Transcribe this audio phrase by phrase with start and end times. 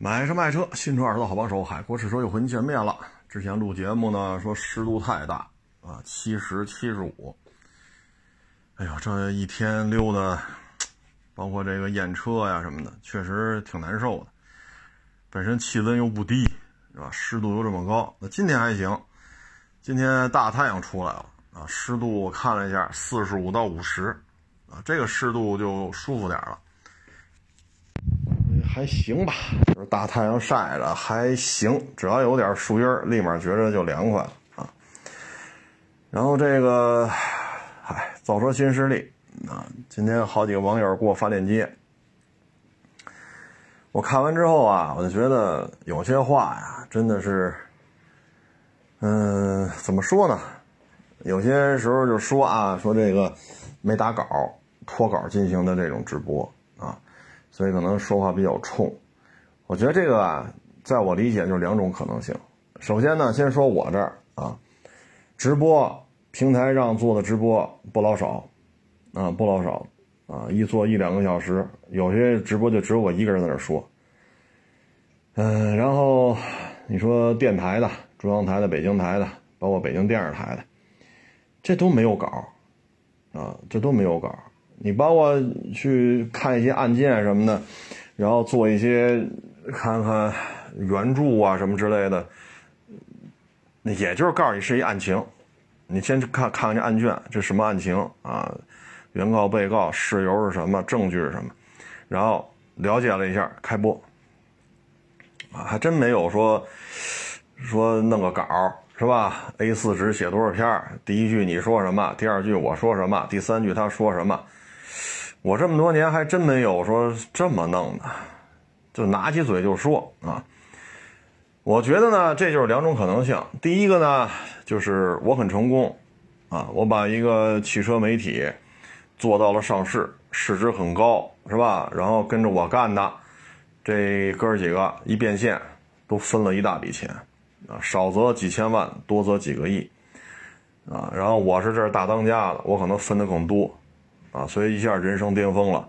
[0.00, 2.96] 买车卖车，新车二手好帮手，海阔试车又和您见面了。
[3.28, 5.44] 之前录节目呢，说湿度太大
[5.80, 7.36] 啊，七十七十五。
[8.76, 10.40] 哎呦，这一天溜的，
[11.34, 14.26] 包括这个验车呀什么的，确实挺难受的。
[15.30, 16.44] 本身气温又不低，
[16.94, 17.10] 是吧？
[17.10, 18.96] 湿度又这么高，那今天还行，
[19.82, 24.16] 今天大太阳出来了啊，湿度我看了一下，四十五到五十
[24.70, 26.56] 啊，这个湿度就舒服点了。
[28.78, 29.34] 还行吧，
[29.74, 34.70] 就是大太阳晒着还行，只要有点树荫，立马觉着就凉快了啊。
[36.10, 37.08] 然后这个，
[37.82, 39.10] 嗨，造车新势力
[39.48, 41.68] 啊，今天好几个网友给我发链接，
[43.90, 47.52] 我看完之后啊，我就觉得有些话呀，真的是，
[49.00, 50.38] 嗯，怎么说呢？
[51.24, 53.34] 有些时候就说啊，说这个
[53.82, 54.24] 没打稿、
[54.86, 56.48] 脱稿进行的这种直播。
[57.58, 58.88] 所以可能说话比较冲，
[59.66, 60.54] 我觉得这个啊，
[60.84, 62.32] 在我理解就是两种可能性。
[62.78, 64.56] 首先呢，先说我这儿啊，
[65.36, 68.48] 直播平台上做的直播不老少，
[69.12, 69.84] 啊不老少，
[70.28, 73.84] 啊一做一两个小时，有些直播就只有我一个人在那说。
[75.34, 76.36] 嗯，然后
[76.86, 79.26] 你说电台的、中央台的、北京台的，
[79.58, 80.62] 包括北京电视台的，
[81.60, 82.44] 这都没有稿，
[83.32, 84.32] 啊这都没有稿。
[84.80, 85.40] 你包括
[85.74, 87.60] 去看一些案件什么的，
[88.16, 89.26] 然后做一些
[89.72, 90.32] 看看
[90.78, 92.26] 原著啊什么之类的，
[93.82, 95.22] 也就是告诉你是一案情，
[95.86, 98.54] 你先看看看这案卷，这什么案情啊？
[99.14, 100.82] 原告、被告、事由是什么？
[100.84, 101.50] 证据是什么？
[102.08, 104.00] 然后了解了一下，开播
[105.50, 106.64] 啊，还真没有说
[107.56, 108.46] 说弄个稿
[108.96, 110.82] 是吧？A4 纸写多少篇？
[111.04, 112.14] 第一句你说什么？
[112.16, 113.26] 第二句我说什么？
[113.28, 114.40] 第三句他说什么？
[115.42, 118.04] 我这么多年还真没有说这么弄的，
[118.92, 120.44] 就拿起嘴就说啊。
[121.62, 123.38] 我觉得呢，这就是两种可能性。
[123.60, 124.30] 第一个呢，
[124.64, 125.94] 就是我很成功，
[126.48, 128.50] 啊，我把一个汽车媒体
[129.18, 131.92] 做到了上市，市值很高，是吧？
[131.94, 133.12] 然后跟着我干的
[133.84, 135.60] 这哥几个一变现，
[136.06, 137.08] 都分了一大笔钱，
[137.68, 139.90] 啊，少则几千万，多则几个亿，
[140.90, 143.70] 啊，然后我是这儿大当家的，我可能分的更多。
[144.32, 145.88] 啊，所以一下人生巅峰了，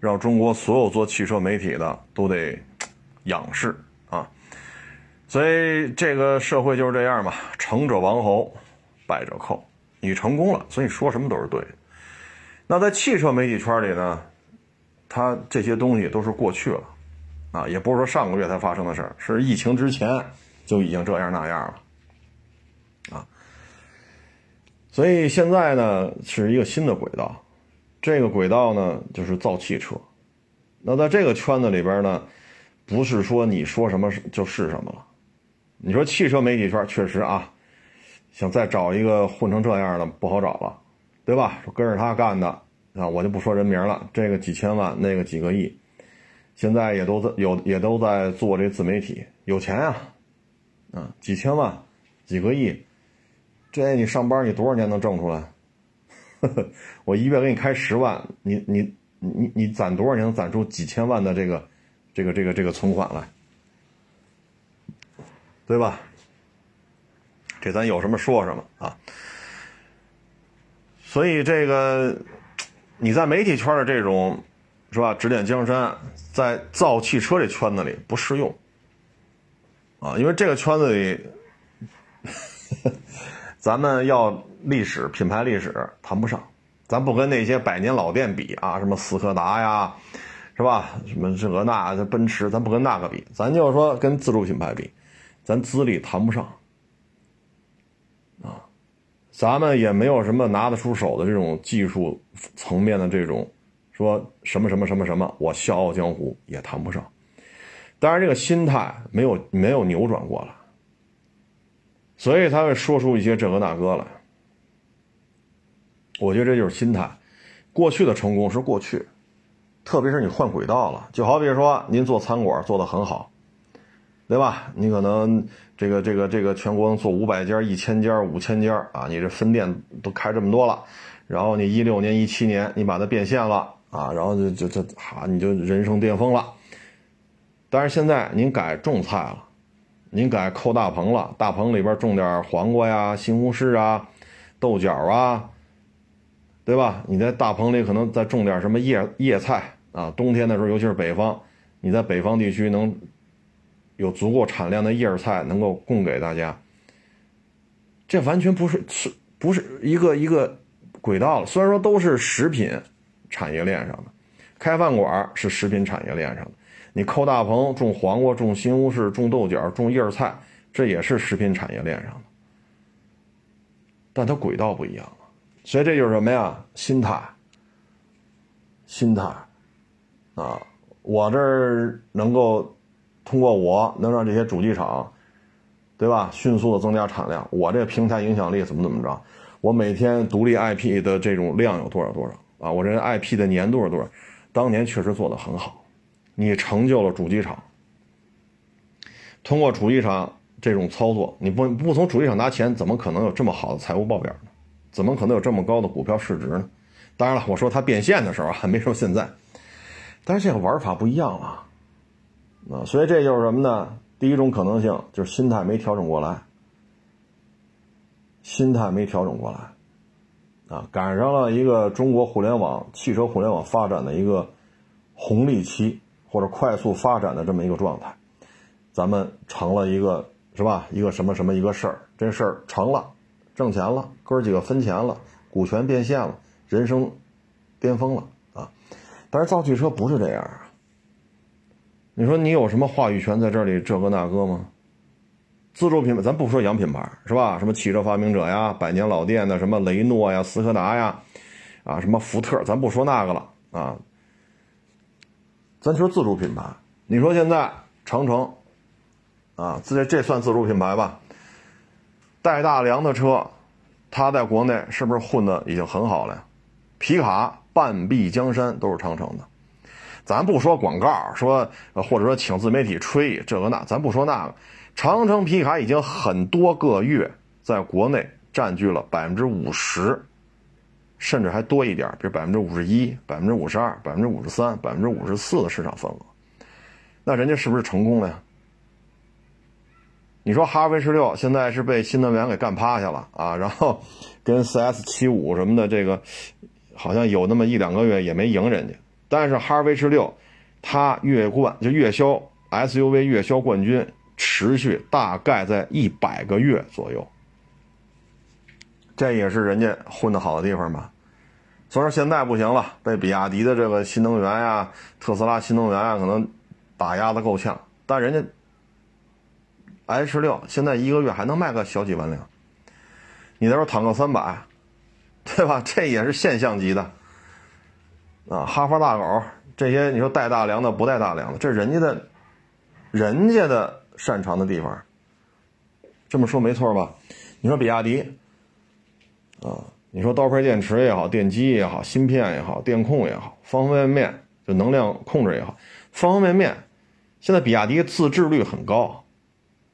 [0.00, 2.58] 让中国所有做汽车媒体的都得
[3.24, 3.74] 仰视
[4.10, 4.28] 啊！
[5.28, 8.54] 所以这个社会就是这样嘛，成者王侯，
[9.06, 9.68] 败者寇。
[10.00, 11.68] 你成功了，所以说什么都是对的。
[12.66, 14.22] 那在汽车媒体圈里呢，
[15.08, 16.82] 它这些东西都是过去了
[17.52, 20.08] 啊，也不是说上个月才发生的事儿，是疫情之前
[20.64, 21.60] 就已经这样那样
[23.10, 23.26] 了啊。
[24.92, 27.42] 所以现在呢，是一个新的轨道。
[28.06, 29.96] 这个轨道呢，就是造汽车。
[30.80, 32.22] 那在这个圈子里边呢，
[32.84, 35.04] 不是说你说什么就是什么了。
[35.76, 37.52] 你说汽车媒体圈确实啊，
[38.30, 40.78] 想再找一个混成这样的不好找了，
[41.24, 41.64] 对吧？
[41.74, 42.46] 跟着他干的
[42.94, 44.08] 啊，我就不说人名了。
[44.12, 45.76] 这个几千万，那个几个亿，
[46.54, 49.96] 现在也都在有，也都在做这自媒体，有钱啊，
[50.92, 51.76] 啊，几千万，
[52.24, 52.72] 几个亿，
[53.72, 55.42] 这你上班你多少年能挣出来？
[57.04, 61.68] 我一月给你开十万，你你你你攒多少年能攒出几千万的这个
[62.12, 63.28] 这个这个这个存款来，
[65.66, 66.00] 对吧？
[67.60, 68.96] 这咱有什么说什么啊。
[71.02, 72.16] 所以这个
[72.98, 74.44] 你在媒体圈的这种
[74.92, 75.14] 是吧？
[75.14, 75.96] 指点江山，
[76.32, 78.56] 在造汽车这圈子里不适用
[79.98, 81.20] 啊，因为这个圈子里。
[83.66, 86.40] 咱们要历史品牌历史谈不上，
[86.86, 89.92] 咱不跟那些百年老店比啊，什么斯柯达呀，
[90.56, 90.90] 是吧？
[91.04, 94.88] 什么这个那奔驰，咱不跟那个比，咱就是说跟自主品牌比，
[95.42, 96.44] 咱资历谈不上
[98.40, 98.62] 啊，
[99.32, 102.22] 咱们也没有什么拿得出手的这种技术
[102.54, 103.50] 层面的这种，
[103.90, 107.04] 说什么什么什么什么，我笑傲江湖也谈不上，
[107.98, 110.54] 当然这个心态没有没有扭转过来。
[112.16, 114.04] 所以他会说出一些这个那个来，
[116.18, 117.10] 我觉得这就是心态。
[117.72, 119.06] 过去的成功是过去，
[119.84, 123.30] 特别是你换轨道了，就好比说您做餐馆做得很好，
[124.28, 124.72] 对吧？
[124.74, 125.46] 你可能
[125.76, 130.82] 这个这个这个全国能做五百家、一千家、五千家啊，你这分店都开这么多了，
[131.26, 136.46] 然后你一六年、一七年你把它变现了啊，然后就就就哈，你就人生巅峰了。
[137.68, 139.45] 但是现在您改种菜了。
[140.10, 144.08] 您改扣大棚了，大棚里边种点黄瓜呀、西红柿啊、
[144.58, 145.50] 豆角啊，
[146.64, 147.04] 对吧？
[147.06, 150.10] 你在大棚里可能再种点什么叶叶菜啊。
[150.16, 151.40] 冬天的时候，尤其是北方，
[151.80, 152.94] 你在北方地区能
[153.96, 156.56] 有足够产量的叶菜能够供给大家，
[158.08, 160.58] 这完全不是是不是一个一个
[161.00, 161.46] 轨道了。
[161.46, 162.70] 虽然说都是食品
[163.28, 164.04] 产业链上的，
[164.58, 166.50] 开饭馆是食品产业链上的，
[166.96, 170.34] 你扣大棚种黄瓜、种西红柿、种豆角、种叶菜，
[170.72, 172.20] 这也是食品产业链上的，
[174.14, 175.26] 但它轨道不一样了。
[175.62, 176.58] 所以这就是什么呀？
[176.74, 177.20] 心态，
[178.86, 179.22] 心态
[180.36, 180.58] 啊！
[181.02, 182.72] 我这儿能够。
[183.28, 185.12] 通过我能让这些主机厂，
[185.98, 186.30] 对吧？
[186.32, 189.20] 迅速的增加产量，我这平台影响力怎么怎么着？
[189.60, 192.30] 我每天独立 IP 的这种量有多少多少
[192.64, 192.70] 啊？
[192.70, 194.08] 我这 IP 的年度是多少？
[194.52, 195.84] 当年确实做得很好，
[196.36, 197.60] 你成就了主机厂。
[199.42, 204.50] 通过主机厂这种操作，你不不从主机厂拿钱，怎么可能有这么好的财务报表呢？
[204.92, 206.70] 怎么可能有这么高的股票市值呢？
[207.16, 209.28] 当然了，我说它变现的时候还没说现在，
[210.24, 211.64] 但是这个玩法不一样了。
[212.70, 213.98] 啊，所以这就是什么呢？
[214.18, 216.42] 第一种可能性就是心态没调整过来，
[218.42, 224.50] 心态没调整过来，啊，赶上了一个中国互联网、汽车互联网发展的一个
[225.14, 226.00] 红利期
[226.36, 228.14] 或者快速发展的这么一个状态，
[228.92, 230.22] 咱们成了一个
[230.54, 230.86] 是吧？
[230.90, 233.08] 一个什么什么一个事儿，这事儿成了，
[233.54, 235.16] 挣钱了，哥几个分钱了，
[235.50, 236.36] 股权变现了，
[236.68, 237.10] 人生
[237.80, 238.70] 巅峰了啊！
[239.30, 240.68] 但是造汽车不是这样啊。
[242.12, 243.80] 你说你有什么话语权在这里？
[243.80, 244.66] 这个那个吗？
[245.72, 247.58] 自主品牌，咱不说洋品牌，是吧？
[247.58, 251.18] 什么汽车发明者呀，百年老店的什么雷诺呀、斯柯达呀，
[251.82, 253.96] 啊，什么福特，咱不说那个了啊。
[255.86, 256.64] 咱说自主品牌，
[257.06, 257.70] 你说现在
[258.04, 258.52] 长城，
[259.54, 261.20] 啊，这这算自主品牌吧？
[262.42, 263.46] 带大梁的车，
[264.10, 266.42] 它在国内是不是混的已经很好了呀？
[266.98, 269.44] 皮卡半壁江山都是长城的。
[270.24, 274.54] 咱不说广告，说或者说请自媒体吹这个那，咱不说那个。
[274.96, 277.30] 长城皮卡已经很多个月
[277.62, 280.20] 在国内占据了百分之五十，
[281.18, 286.18] 甚至还多一点，比如百分之五十一、百分之五十二、百分之五十三、百分之五十四的市场份额。
[287.24, 288.40] 那人家是不是成功了呀？
[290.44, 294.00] 你说哈弗 H 六现在是被新能源给干趴下了啊，然后
[294.44, 296.22] 跟 CS 七五什么的这个，
[296.94, 298.94] 好像有那么一两个月也没赢人家。
[299.28, 300.32] 但是哈弗 H 六，
[300.82, 302.40] 它月冠就月销
[302.70, 307.26] SUV 月销冠军，持续大概在一百个月左右。
[309.16, 311.10] 这也是人家混得好的地方吧？
[311.88, 314.90] 所以说现在不行了，被比亚迪的这个新能源呀、
[315.20, 316.48] 特斯拉新能源啊，可能
[316.96, 317.80] 打压的够呛。
[318.06, 318.44] 但人家
[320.06, 322.48] H 六现在一个月还能卖个小几万辆，
[323.58, 324.58] 你再说坦克三百，
[325.44, 325.80] 对吧？
[325.84, 327.10] 这也是现象级的。
[328.48, 329.42] 啊，哈佛大狗
[329.76, 332.28] 这些，你说带大梁的不带大梁的，这人家的，
[333.10, 335.02] 人家的擅长的地方，
[336.28, 337.14] 这么说没错吧？
[337.60, 338.38] 你说比亚迪，
[339.66, 345.76] 啊，你说刀片电池也好，电机也好，芯片也好，电控也好，方方面面就能量控制也好，
[346.12, 346.76] 方方面面，
[347.40, 349.24] 现在比亚迪自制率很高。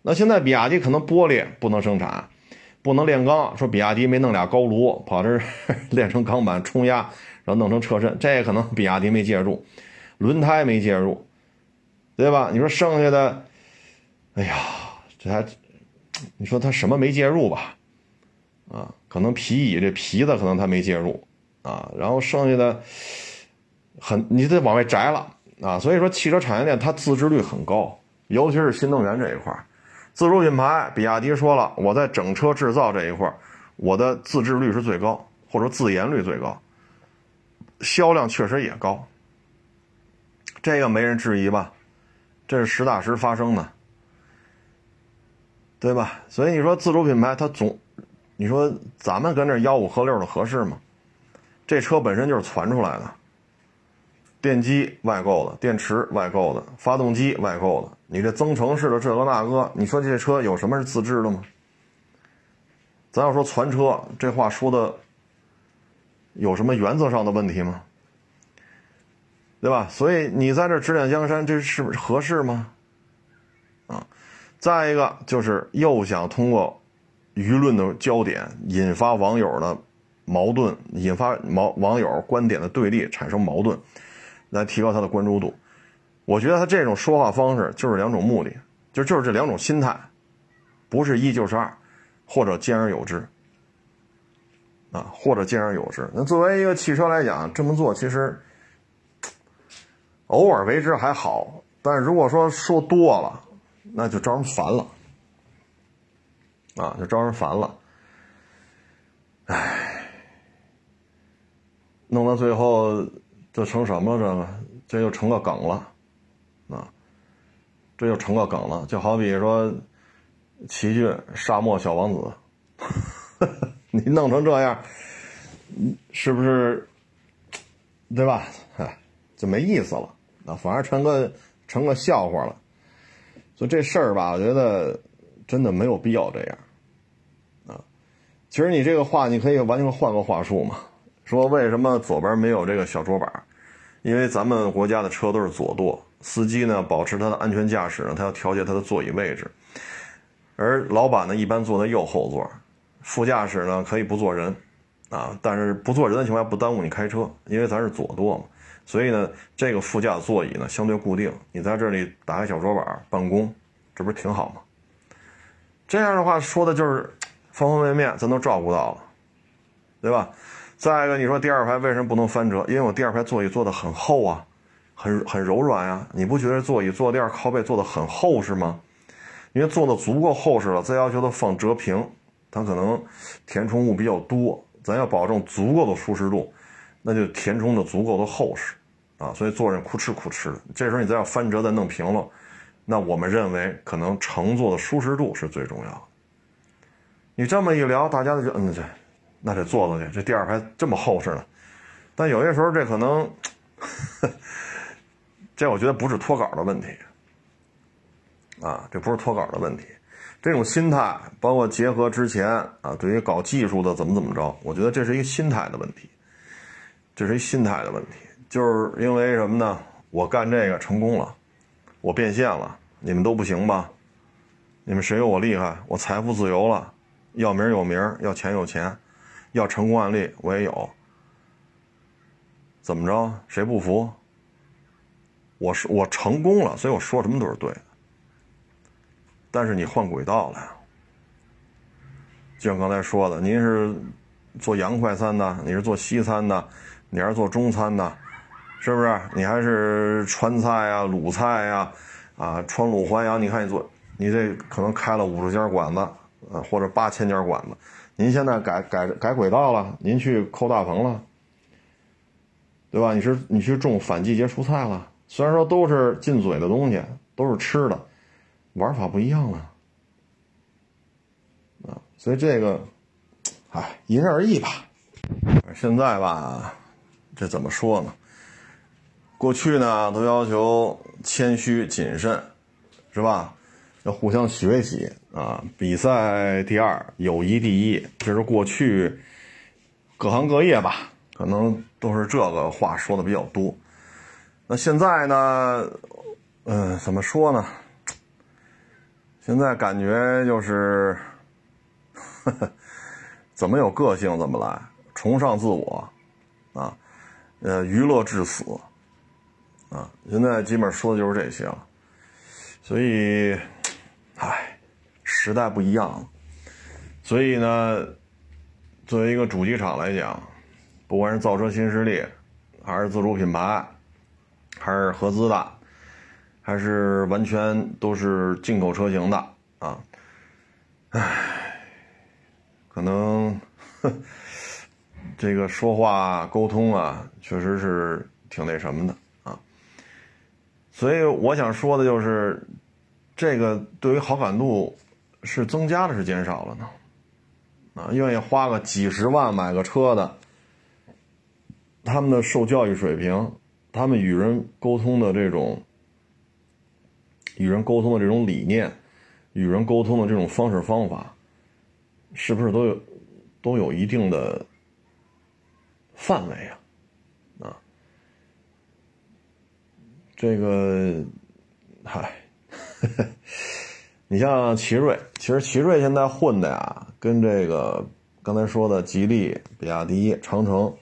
[0.03, 2.29] 那现在比亚迪可能玻璃不能生产，
[2.83, 5.41] 不能炼钢，说比亚迪没弄俩高炉，跑这
[5.91, 7.09] 炼成钢板冲压。
[7.45, 9.65] 然后弄成车身，这可能比亚迪没介入，
[10.19, 11.27] 轮胎没介入，
[12.15, 12.51] 对吧？
[12.53, 13.45] 你说剩下的，
[14.35, 14.57] 哎呀，
[15.19, 15.45] 这还，
[16.37, 17.75] 你说他什么没介入吧？
[18.71, 21.23] 啊，可能皮椅这皮子可能他没介入
[21.61, 22.81] 啊，然后剩下的
[24.01, 25.79] 很，你得往外摘了啊。
[25.79, 29.55] 所以说，汽车产业链它自制率很高，尤其是新能源这一块
[30.15, 33.31] 自主品牌比亚迪说了，我在整车制造这一块
[33.77, 36.59] 我的自制率是最高，或者说自研率最高。
[37.83, 39.07] 销量确实也高，
[40.63, 41.71] 这个没人质疑吧？
[42.49, 43.69] 这是实打实发生的，
[45.79, 46.21] 对吧？
[46.31, 47.79] 所以你说自主品牌它总，
[48.43, 48.69] 你说
[48.99, 50.77] 咱们跟这吆五喝六的合适吗？
[51.65, 53.09] 这车本身就是传出来的，
[54.41, 61.41] 电机外购的，电池外购的，发动机外购的，你这增程式的这个那个，你说这车有什么是自制的吗？
[63.13, 64.93] 咱要说传车，这话说的。
[66.33, 67.81] 有什么原则上的问题吗？
[69.61, 69.87] 对吧？
[69.89, 72.67] 所以你在这指点江山，这是合适吗？
[73.87, 74.05] 啊，
[74.59, 76.82] 再一个就是又想通过
[77.35, 79.77] 舆论的焦点引发网友的
[80.25, 83.79] 矛盾，引发网网友观点的对立，产生矛盾，
[84.51, 85.55] 来提高他的关注度。
[86.25, 88.51] 我觉得他这种说话方式就是两种目的，
[88.93, 89.99] 就就是这两种心态，
[90.89, 91.73] 不是一就是二，
[92.27, 93.27] 或者兼而有之。
[94.93, 96.07] 啊，或者兼而有之。
[96.13, 98.39] 那作为一个汽车来讲，这么做其实
[100.27, 103.41] 偶尔为之还好，但如果说说多了，
[103.95, 104.87] 那就招人烦了，
[106.77, 107.79] 啊，就招人烦了。
[109.47, 110.07] 唉，
[112.09, 113.07] 弄到最后，
[113.53, 114.19] 这成什么了？
[114.19, 114.49] 这个，
[114.89, 115.89] 这就成个梗了，
[116.69, 116.89] 啊，
[117.99, 118.87] 这就成个梗了。
[118.87, 119.73] 就好比说，
[120.69, 122.33] 奇骏沙漠小王子，
[123.91, 124.79] 你弄成这样，
[126.13, 126.89] 是不是？
[128.15, 128.47] 对吧？
[128.77, 128.99] 哎，
[129.37, 130.15] 就没意思了，
[130.47, 131.33] 啊，反而成个
[131.67, 132.57] 成个笑话了。
[133.57, 135.01] 所以这事儿吧，我觉得
[135.53, 136.59] 真的没有必要这样。
[137.67, 137.79] 啊
[138.49, 140.77] 其实你这个话，你可以完全换个话术嘛，
[141.27, 143.31] 说为什么左边没有这个小桌板？
[144.01, 149.51] 因为咱们国家的车都是左舵，司机呢保持他的安全驾驶呢，他要调节他的座椅位置，
[150.57, 152.51] 而老板呢一般坐在右后座，
[153.03, 154.57] 副驾驶呢可以不坐人，
[155.11, 158.45] 啊，但是不坐人的情况下不耽误你开车，因为咱是左舵嘛，
[158.87, 163.55] 所以呢这个副驾座椅呢相对固定，你在这里打开小桌板办公，
[163.95, 164.63] 这不是挺好吗？
[165.93, 167.07] 这样的话说的就是。
[167.53, 168.99] 方方面面咱都照顾到了，
[170.01, 170.31] 对吧？
[170.79, 172.65] 再一个，你说第二排为什么不能翻折？
[172.67, 174.43] 因为我第二排座椅做的很厚啊，
[174.95, 176.07] 很很柔软呀。
[176.15, 178.81] 你不觉得座椅坐垫靠背做的很厚实吗？
[179.53, 182.03] 因为做的足够厚实了，再要求它放折平，
[182.51, 182.99] 它可能
[183.45, 186.51] 填充物比较多，咱要保证足够的舒适度，
[187.03, 188.73] 那就填充的足够的厚实
[189.19, 189.31] 啊。
[189.35, 190.59] 所以坐着哭哧哭哧的。
[190.75, 192.27] 这时候你再要翻折再弄平了，
[192.85, 196.03] 那我们认为可能乘坐的舒适度是最重要的。
[197.35, 198.83] 你这么一聊，大家就嗯这，
[199.41, 200.11] 那得坐坐去。
[200.13, 201.45] 这第二排这么厚实呢，
[202.15, 203.31] 但有些时候这可能，
[205.57, 206.89] 这我觉得不是脱稿的问题，
[208.61, 209.85] 啊，这不是脱稿的问题。
[210.43, 212.47] 这种心态，包括结合之前
[212.81, 216.11] 啊，对于搞技术的怎么怎么着，我觉得这是一个心态的问题，
[217.15, 218.11] 这是一心态的问题。
[218.51, 219.81] 就是因为什么呢？
[220.11, 221.35] 我干这个成功了，
[222.03, 223.89] 我变现了，你们都不行吧？
[224.85, 225.79] 你们谁有我厉害？
[225.87, 226.93] 我财富自由了。
[227.35, 228.95] 要名有名，要钱有钱，
[229.53, 230.91] 要成功案例我也有。
[232.83, 233.33] 怎么着？
[233.49, 234.13] 谁不服？
[235.59, 237.81] 我是我成功了，所以我说什么都是对的。
[239.53, 240.77] 但是你换轨道了，
[242.59, 243.95] 就像刚才说的，您是
[244.59, 246.69] 做洋快餐的，你是做西餐的，
[247.09, 248.19] 你还是做中餐的，
[248.83, 249.21] 是不是？
[249.37, 251.93] 你还是川菜呀、鲁菜呀，
[252.37, 256.09] 啊，川鲁淮扬，你看你做，你这可能开了五十家馆子。
[256.51, 257.77] 呃，或者八千家馆子，
[258.17, 261.23] 您现在改改改轨道了，您去扣大棚了，
[262.91, 263.15] 对吧？
[263.15, 267.01] 你是你去种反季节蔬菜了，虽然说都是进嘴的东西，
[267.37, 267.99] 都是吃的，
[268.73, 269.71] 玩法不一样了，
[271.89, 272.81] 啊，所以这个，
[273.71, 274.69] 哎，因人而异吧。
[275.75, 276.75] 现在吧，
[277.37, 278.13] 这怎么说呢？
[279.43, 282.41] 过去呢，都要求谦虚谨慎，
[283.13, 283.53] 是吧？
[284.05, 285.61] 要互相学习啊！
[285.77, 289.19] 比赛第二，友谊第一，这是过去
[290.17, 293.77] 各行各业吧，可能都是这个话说的比较多。
[294.69, 295.91] 那现在呢？
[296.63, 297.67] 嗯，怎么说呢？
[299.45, 301.19] 现在感觉就是，
[303.55, 304.81] 怎么有个性怎么来，
[305.17, 306.09] 崇尚自我
[306.75, 306.97] 啊，
[307.61, 308.63] 呃，娱乐至死
[309.93, 310.11] 啊！
[310.31, 311.87] 现在基本说的就是这些了，
[312.83, 313.57] 所以。
[314.39, 314.77] 唉，
[315.23, 316.29] 时代不一样了，
[317.23, 318.05] 所以呢，
[319.07, 320.43] 作为一个主机厂来讲，
[321.07, 322.21] 不管是造车新势力，
[322.83, 323.87] 还是自主品牌，
[324.81, 325.73] 还是合资的，
[326.61, 329.37] 还是完全都是进口车型的
[329.79, 330.01] 啊，
[331.11, 331.77] 唉，
[332.89, 333.61] 可能
[335.39, 339.17] 这个说话沟通啊，确实是挺那什么的，
[340.93, 342.63] 所以我想说的就是。
[343.35, 344.95] 这个对于好感度
[345.43, 346.89] 是增加了是减少了呢？
[347.95, 350.37] 啊，愿意花个几十万买个车的，
[352.05, 353.53] 他们的受教育水平，
[353.91, 355.83] 他们与人沟通的这种，
[357.57, 358.93] 与人沟通的这种理念，
[359.55, 361.35] 与人沟通的这种方式方法，
[362.35, 363.01] 是不是都有
[363.63, 364.65] 都有一定的
[366.15, 366.79] 范围啊？
[370.43, 371.25] 这个，
[372.03, 372.33] 嗨。
[374.27, 378.05] 你像奇瑞，其实奇瑞现在混的呀，跟这个
[378.43, 380.93] 刚才说的吉利、比亚迪、长城，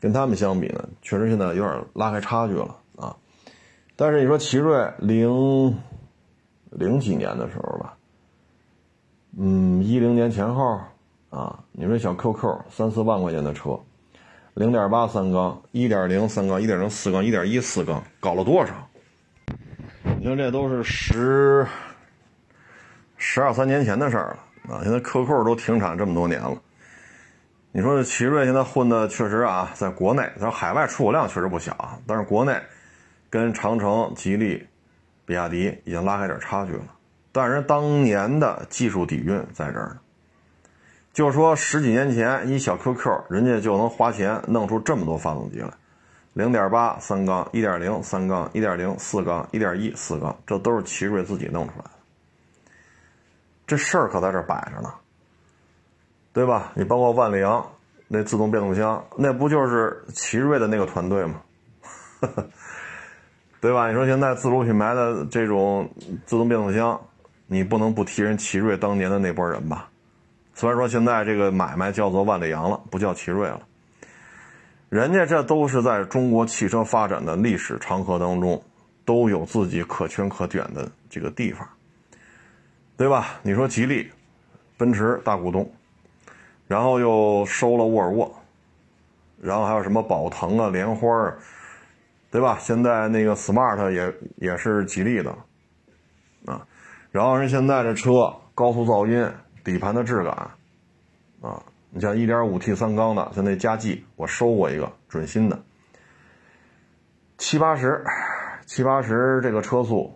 [0.00, 3.14] 跟他们相比呢，确实现在有点拉开差距了啊。
[3.96, 5.78] 但是你说奇瑞零
[6.70, 7.98] 零几年的时候吧，
[9.36, 10.80] 嗯，一零年前后
[11.28, 13.78] 啊，你说小 QQ 三四万块钱的车，
[14.60, 18.74] 零点八三缸、一点零三缸、一点零四缸、一点一四缸，搞了多少？
[20.18, 21.66] 你说这都是十
[23.16, 24.80] 十二三年前的事儿了啊！
[24.82, 26.54] 现在克扣都停产这么多年了。
[27.72, 32.54] 你说这奇瑞现在混的确实啊，在国内，咱海外出口量确实不小，但是国内
[33.30, 34.62] 跟长城、吉利、
[35.24, 36.84] 比亚迪已经拉开点差距了。
[37.32, 39.96] 但是当年的技术底蕴在这儿呢。
[41.20, 45.70] 就说十几年前一小 QQ，人家就能花钱弄出这么多发动机来，
[46.32, 51.90] 零点八三缸、一点零三缸、一点零四缸、一点一四缸，这都是奇瑞自己弄出来的。
[53.66, 54.94] 这事儿可在这摆着呢，
[56.32, 56.72] 对吧？
[56.74, 57.70] 你包括万里扬
[58.08, 61.42] 那自动变速箱，那不就是奇瑞的那个团队吗？
[63.60, 63.88] 对吧？
[63.88, 65.86] 你说现在自主品牌的这种
[66.24, 66.98] 自动变速箱，
[67.46, 69.86] 你不能不提人奇瑞当年的那波人吧？
[70.60, 73.62] 虽然说现在这个买卖叫做万里扬了，不叫奇瑞了，
[74.90, 78.62] 人家这都是在中国汽车发展的历史长河当中，
[79.06, 81.66] 都有自己可圈可点的这个地方。
[82.94, 83.40] 对吧？
[83.40, 84.10] 你说吉利、
[84.76, 85.66] 奔驰大股东，
[86.68, 88.30] 然后又收了沃尔沃，
[89.40, 91.38] 然后还有什么宝腾啊、莲花儿，
[92.30, 92.58] 对吧？
[92.60, 95.30] 现在那个 smart 也也是吉利的，
[96.44, 96.60] 啊，
[97.10, 98.10] 然后人现在这车
[98.54, 99.26] 高速噪音、
[99.64, 100.50] 底盘的质感，
[101.40, 105.62] 啊，你像 1.5T 三缸的，像那佳绩，我收过一个准新的，
[107.38, 108.04] 七八十，
[108.66, 110.14] 七八十这个车速。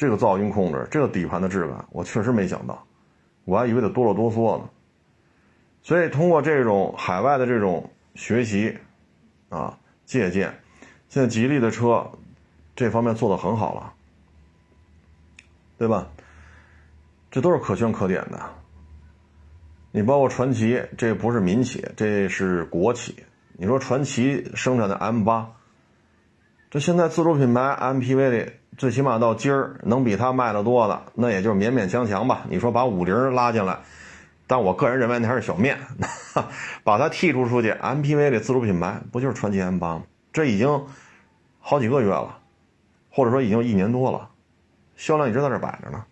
[0.00, 2.86] 这个噪音控制，这个底盘的质感，我确实没想到，
[3.44, 4.70] 我还以为得哆啰哆嗦呢。
[5.82, 8.78] 所以通过这种海外的这种学习，
[9.48, 10.56] 啊，借鉴，
[11.08, 12.08] 现在吉利的车
[12.76, 13.92] 这方面做的很好了，
[15.76, 16.06] 对吧？
[17.28, 18.38] 这都是可圈可点的。
[19.98, 23.16] 你包括传祺，这不是民企，这是国企。
[23.54, 25.50] 你说传祺生产的 M 八，
[26.70, 28.52] 这现在自主品牌 MPV 的。
[28.76, 32.46] 最起码到今儿能比它卖的多的，那也就勉勉强强吧。
[32.48, 33.80] 你说把五菱拉进来，
[34.46, 35.76] 但我个人认为那还是小面，
[36.84, 37.72] 把它剔除出去。
[37.72, 40.04] MPV 的自主品牌不就是传祺 M 八吗？
[40.32, 40.86] 这已经
[41.58, 42.38] 好几个月了，
[43.10, 44.30] 或者说已经一年多了，
[44.94, 46.04] 销量一直在这摆着呢。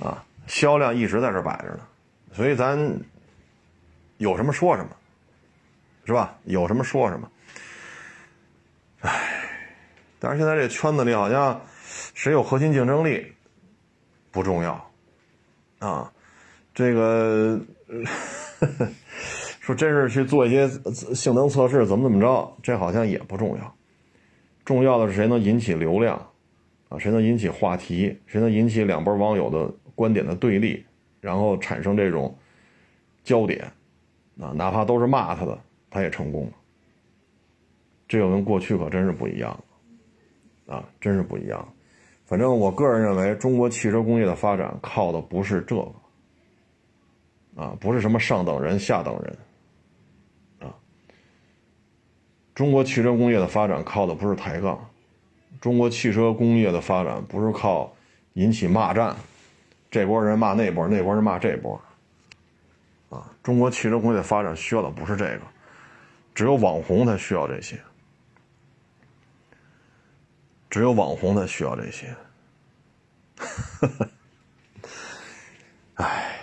[0.00, 1.80] 啊，销量一直在这摆着呢，
[2.38, 2.78] 所以咱
[4.18, 4.90] 有什么说什么，
[6.04, 6.38] 是吧？
[6.44, 7.28] 有什么说什么。
[9.00, 9.10] 唉。
[10.20, 11.60] 但是现在这圈子里好像
[12.14, 13.26] 谁有核心竞争力
[14.30, 14.90] 不重要
[15.80, 16.12] 啊，
[16.72, 17.60] 这个
[19.58, 20.68] 说真是去做一些
[21.16, 23.76] 性能测试怎么怎么着，这好像也不重要，
[24.64, 26.16] 重要的是谁能引起流量
[26.88, 30.86] 啊，谁能引起话题，谁能引起两波网友的观点的对立，
[31.20, 32.36] 然后产生这种
[33.24, 33.64] 焦点
[34.40, 35.58] 啊，哪怕都是骂他的，
[35.90, 36.52] 他也成功了，
[38.06, 39.58] 这个跟过去可真是不一样。
[40.66, 41.66] 啊，真是不一样。
[42.26, 49.38] 反正我个人认为，中国汽车工业的发展靠的不是这个，啊，不是什么上等人、下等人，
[50.58, 50.76] 啊，
[52.54, 54.78] 中国汽车工业的发展靠的不是抬杠，
[55.58, 57.90] 中国汽车工业的发展不是靠
[58.34, 59.16] 引起骂战，
[59.90, 61.80] 这波人骂那波，那波人骂这波，
[63.10, 65.40] 啊，中国汽车工业的发展需要的不是这个，
[66.34, 67.78] 只有网红才需要这些。
[70.70, 72.14] 只有网红才需要这些，
[75.94, 76.38] 唉，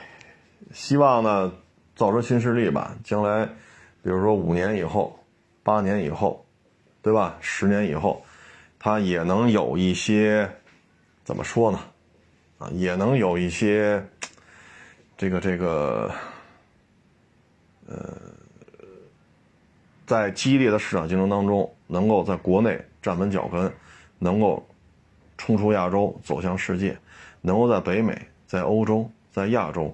[0.74, 1.54] 希望呢
[1.96, 2.98] 造出新势力吧。
[3.04, 3.46] 将来，
[4.02, 5.24] 比如说五年以后、
[5.62, 6.44] 八年以后，
[7.04, 7.38] 对吧？
[7.40, 8.26] 十年以后，
[8.80, 10.50] 它也能有一些
[11.24, 11.80] 怎么说呢？
[12.58, 14.04] 啊，也能有一些
[15.18, 16.12] 这个这个，
[17.88, 17.98] 呃，
[20.06, 23.72] 在激烈的市场竞争当中，能够在国内站稳脚跟。
[24.18, 24.66] 能够
[25.38, 26.98] 冲出亚洲，走向世界，
[27.42, 29.94] 能够在北美、在欧洲、在亚洲，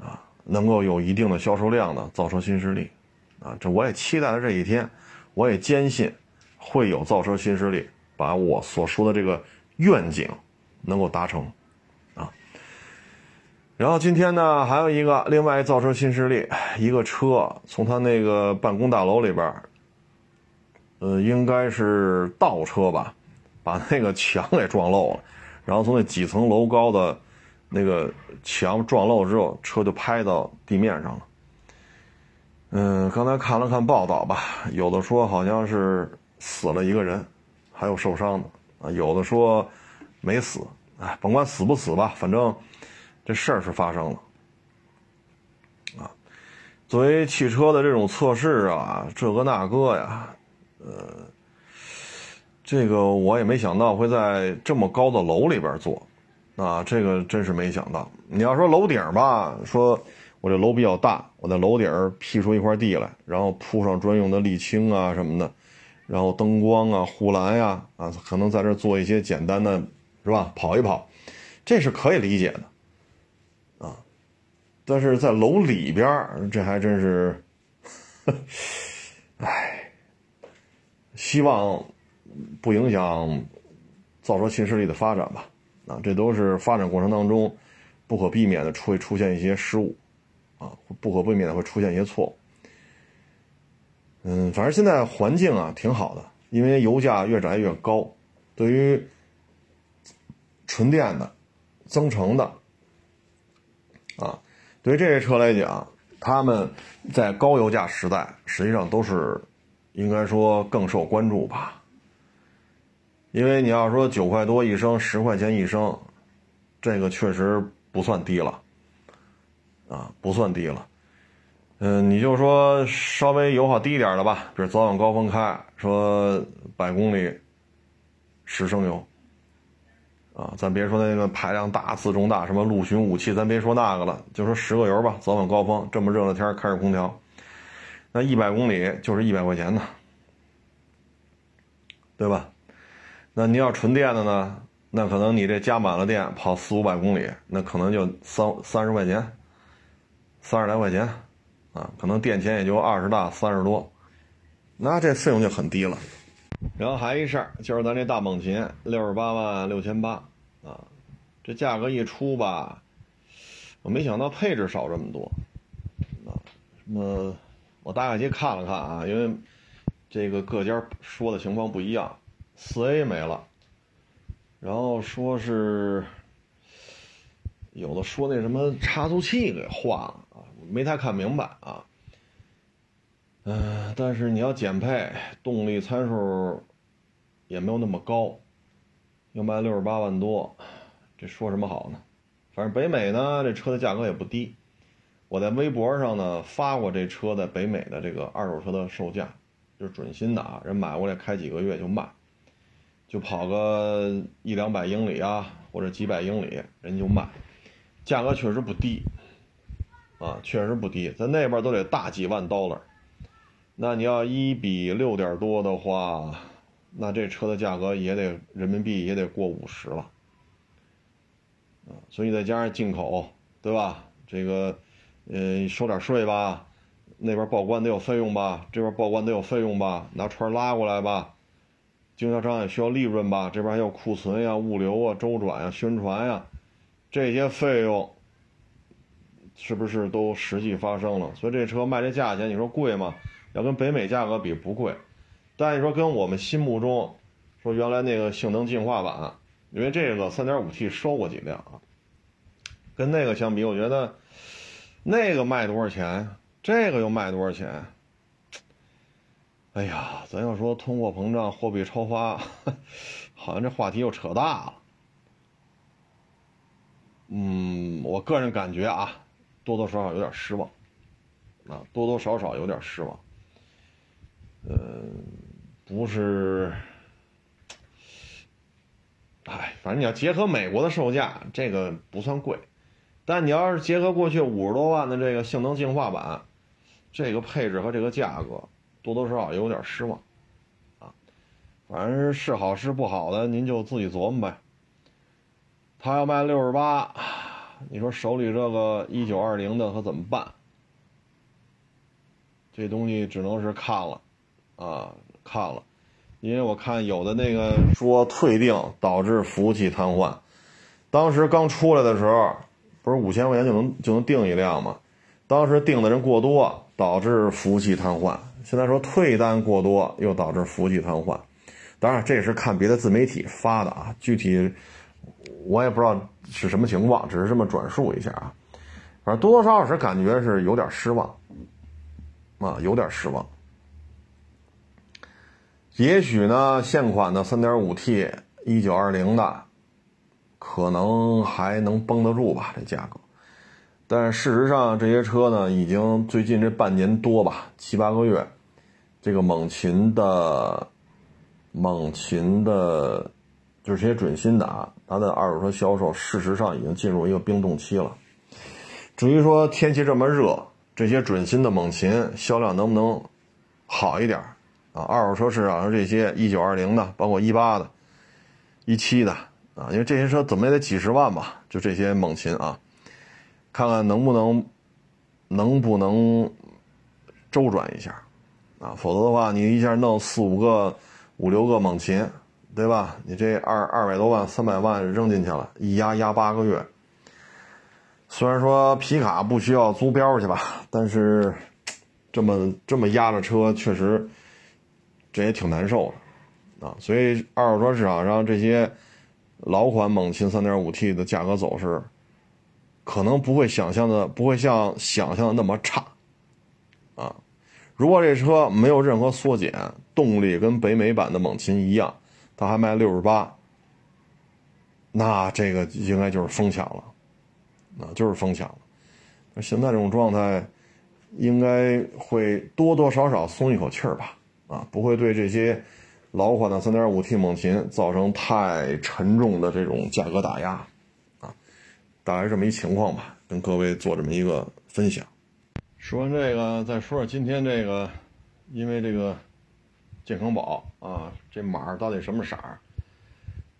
[0.00, 2.90] 啊，能够有一定的销售量的，造车新势力，
[3.38, 4.86] 啊，这我也期待着这一天，
[5.32, 6.12] 我也坚信
[6.58, 9.40] 会有造车新势力把我所说的这个
[9.76, 10.28] 愿景
[10.82, 11.50] 能够达成，
[12.14, 12.30] 啊。
[13.76, 16.46] 然后今天呢，还有一个另外一造车新势力，
[16.78, 19.54] 一个车从他那个办公大楼里边。
[20.98, 23.12] 呃，应该是倒车吧，
[23.64, 25.20] 把那个墙给撞漏了，
[25.64, 27.18] 然后从那几层楼高的
[27.68, 28.08] 那个
[28.44, 31.18] 墙撞漏之后，车就拍到地面上了。
[32.70, 37.26] 嗯，刚才看了看报道吧，有的说好像是死了一个人，
[37.72, 38.48] 还有受伤的
[38.86, 39.68] 啊，有的说
[40.22, 40.60] 没死，
[40.98, 42.54] 哎，甭管死不死吧，反正
[43.26, 44.18] 这事儿是发生了。
[45.98, 46.10] 啊，
[46.88, 50.28] 作为汽车的这种测试啊，这个那个呀。
[50.84, 50.92] 呃，
[52.64, 56.04] 这个我也没想到会在这么高的楼里边做，
[56.56, 58.10] 啊，这个真是没想到。
[58.26, 60.00] 你要说楼顶吧，说
[60.40, 65.52] 我这楼比较大，我在楼顶辟出一块地来，然后铺上专用的沥青啊什么的，
[66.08, 69.80] 然后灯光啊、护栏呀，啊，可能在这做一些简单的，
[70.24, 70.52] 是吧？
[70.54, 71.08] 跑一跑，
[71.64, 73.96] 这是可以理解的，啊。
[74.84, 77.44] 但是在楼里边，这还真是，
[79.38, 79.90] 唉，
[81.14, 81.84] 希望
[82.60, 83.44] 不影响
[84.22, 85.48] 造车新势力的发展吧。
[85.86, 87.52] 啊，这都是发展过程当中
[88.06, 89.96] 不可避免的会出现一些失误，
[90.58, 92.38] 啊，不可避免的会出现一些错误。
[94.22, 98.08] 嗯，反正现在环境啊挺好的，因为油价越涨越高，
[98.54, 99.04] 对于
[100.72, 101.30] 纯电的、
[101.84, 102.50] 增程的，
[104.16, 104.38] 啊，
[104.80, 105.86] 对于这些车来讲，
[106.18, 106.66] 他们
[107.12, 109.38] 在高油价时代，实际上都是
[109.92, 111.78] 应该说更受关注吧。
[113.32, 115.94] 因为你要说九块多一升，十块钱一升，
[116.80, 118.58] 这个确实不算低了，
[119.90, 120.86] 啊，不算低了。
[121.80, 126.42] 嗯，你就说稍微油耗低一点的吧，比如早晚高峰开，说
[126.78, 127.38] 百公里
[128.46, 129.06] 十升油，
[130.34, 137.14] 啊，咱别说那个排量大、自重大，什么陆巡武器，咱别说那个了，就说十个油吧，早晚高峰这么热的天开着空调，
[138.12, 139.82] 那一百公里就是一百块钱呢，
[142.16, 142.48] 对吧？
[143.34, 144.56] 那你要纯电的呢？
[144.90, 149.26] 那可能你这加满了电跑四五百公里，那可能就三三十块钱，
[150.40, 151.08] 三十来块钱，
[151.72, 153.90] 啊，可能电钱也就二十大三十多，
[154.76, 155.96] 那这费用就很低了。
[156.78, 160.22] 然后还一事儿，就是咱这大猛禽六十八万六千八，
[160.64, 160.84] 啊，
[161.44, 162.82] 这价格一出吧，
[163.82, 165.30] 我没想到配置少这么多，
[166.26, 166.34] 啊，
[166.84, 167.36] 什么？
[167.84, 169.34] 我大概去看了看啊，因为
[170.08, 172.16] 这个各家说的情况不一样。
[172.54, 173.44] 四 A 没了，
[174.60, 176.04] 然后说是
[177.72, 181.84] 有的说那什么差速器给换了啊，没太看明白啊。
[183.44, 185.10] 嗯，但是你要减配，
[185.42, 186.62] 动力参数
[187.48, 188.38] 也没有那么高，
[189.32, 190.56] 要卖六十八万多，
[191.18, 192.00] 这说什么好呢？
[192.54, 194.54] 反正北美呢，这车的价格也不低。
[195.28, 199.34] 我在微博上呢发过这车在北美的这个二手车的售价，
[199.78, 202.08] 就是准新的啊，人买过来开几个月就卖。
[203.08, 207.28] 就跑个一两百英里啊，或者几百英里，人就卖，
[208.06, 209.02] 价格确实不低，
[210.18, 212.78] 啊，确实不低，在那边都得大几万 dollar，
[213.74, 216.38] 那你要一比六点多的话，
[216.90, 220.10] 那这车的价格也得人民币也得过五十了，
[221.88, 223.28] 啊，所以再加上进口，
[223.60, 224.04] 对吧？
[224.26, 224.78] 这个，
[225.30, 226.66] 呃，收点税吧，
[227.18, 231.34] 那边报关得有费用吧，这边报关得有费用吧，拿船拉过来吧。
[232.14, 233.50] 经销商也需要利润吧？
[233.50, 236.44] 这边还有库存呀、物流啊、周转呀、宣传呀，
[237.10, 238.10] 这些费用
[239.56, 241.34] 是不是都实际发生了？
[241.34, 243.14] 所以这车卖这价钱，你说贵吗？
[243.52, 244.96] 要跟北美价格比不贵，
[245.56, 247.16] 但你说跟我们心目中
[247.62, 249.34] 说原来那个性能进化版，
[249.70, 251.80] 因为这个 3.5T 收过几辆啊，
[252.94, 254.16] 跟那个相比，我觉得
[255.02, 257.84] 那个卖多少钱，这个又卖多少钱？
[259.74, 262.36] 哎呀，咱要说通货膨胀、货币超发，
[263.34, 264.74] 好像这话题又扯大了。
[267.28, 269.24] 嗯，我个人感觉啊，
[269.64, 270.68] 多多少少有点失望，
[271.68, 273.18] 啊，多多少少有点失望。
[274.68, 274.76] 呃，
[275.84, 276.72] 不是，
[279.44, 282.58] 哎，反正你要结合美国的售价，这个不算贵，
[283.24, 286.42] 但你要是结合过去五十多万的这个性能进化版，
[287.12, 288.68] 这个配置和这个价格。
[289.02, 290.22] 多多少少有点失望，
[291.00, 291.12] 啊，
[291.88, 294.58] 反正是好是不好的，您就自己琢磨呗。
[295.98, 297.12] 他要卖六十八，
[297.90, 300.52] 你说手里这个一九二零的可怎么办？
[302.72, 304.20] 这东西只能是看了，
[304.82, 305.14] 啊，
[305.44, 305.80] 看了，
[306.40, 310.34] 因为我看有的那个说退订导致服务器瘫痪，
[311.08, 312.56] 当时刚出来的时候，
[313.02, 314.96] 不是五千块钱就能就能订一辆吗？
[315.46, 318.36] 当时订的人过多，导致服务器瘫痪。
[318.64, 321.38] 现在说退单过多，又导致服务器瘫痪。
[322.00, 324.72] 当然，这也是看别的自媒体发的啊，具体
[325.64, 328.52] 我也不知道是什么情况，只是这么转述一下啊。
[329.22, 331.32] 反正多多少少是感觉是有点失望
[332.58, 333.46] 啊，有点失望。
[335.96, 338.30] 也许呢，现款的 3.5T
[338.64, 339.64] 1920的
[340.58, 343.20] 可能还能绷得住吧，这价格。
[344.06, 348.46] 但事实上，这些车呢，已经最近这半年多吧，七八个月，
[349.20, 350.86] 这个猛禽的
[351.72, 353.30] 猛禽的
[353.84, 358.16] 就是这些准新的啊，它的二手车销售事实上已经进入一个冰冻期了。
[359.14, 363.22] 至于说天气这么热，这些准新的猛禽销量能不能
[363.86, 364.42] 好一点
[364.92, 365.02] 啊？
[365.02, 367.88] 二手车市场上这些一九二零的，包括一八的、
[368.84, 369.32] 一七的
[369.74, 371.60] 啊，因为这些车怎么也得几十万吧？
[371.68, 372.78] 就这些猛禽啊，
[373.72, 374.64] 看看能不能
[375.48, 376.50] 能不能
[377.50, 378.14] 周转一下
[378.80, 378.94] 啊？
[378.96, 380.96] 否则的话，你一下弄四五个、
[381.36, 382.26] 五六个猛禽。
[382.74, 383.16] 对吧？
[383.24, 386.82] 你这二二百多万、三百万扔进去了，一压压八个月。
[388.30, 391.52] 虽然说皮卡不需要租标去吧，但是
[392.32, 394.26] 这么这么压着车，确实
[395.32, 396.12] 这也挺难受
[396.80, 396.96] 的啊。
[396.98, 398.90] 所以二手车市场上这些
[399.58, 402.02] 老款猛禽 3.5T 的价格走势，
[403.04, 406.04] 可能不会想象的不会像想象的那么差
[407.14, 407.34] 啊。
[407.96, 409.72] 如果这车没有任何缩减，
[410.14, 412.14] 动力跟北美版的猛禽一样。
[412.54, 413.52] 它还卖六十八，
[415.10, 417.02] 那这个应该就是疯抢了，
[417.98, 418.78] 啊，就是疯抢了。
[419.54, 420.64] 那现在这种状态，
[421.38, 424.36] 应该会多多少少松一口气儿吧，
[424.72, 425.84] 啊，不会对这些
[426.30, 430.70] 老款的三点五 T 猛禽造成太沉重的这种价格打压，
[431.40, 431.54] 啊，
[432.24, 435.24] 大概这么一情况吧，跟各位做这么一个分享。
[435.98, 438.10] 说完这个，再说说今天这个，
[438.72, 439.36] 因为这个。
[440.24, 442.78] 健康宝啊，这码到底什么色儿？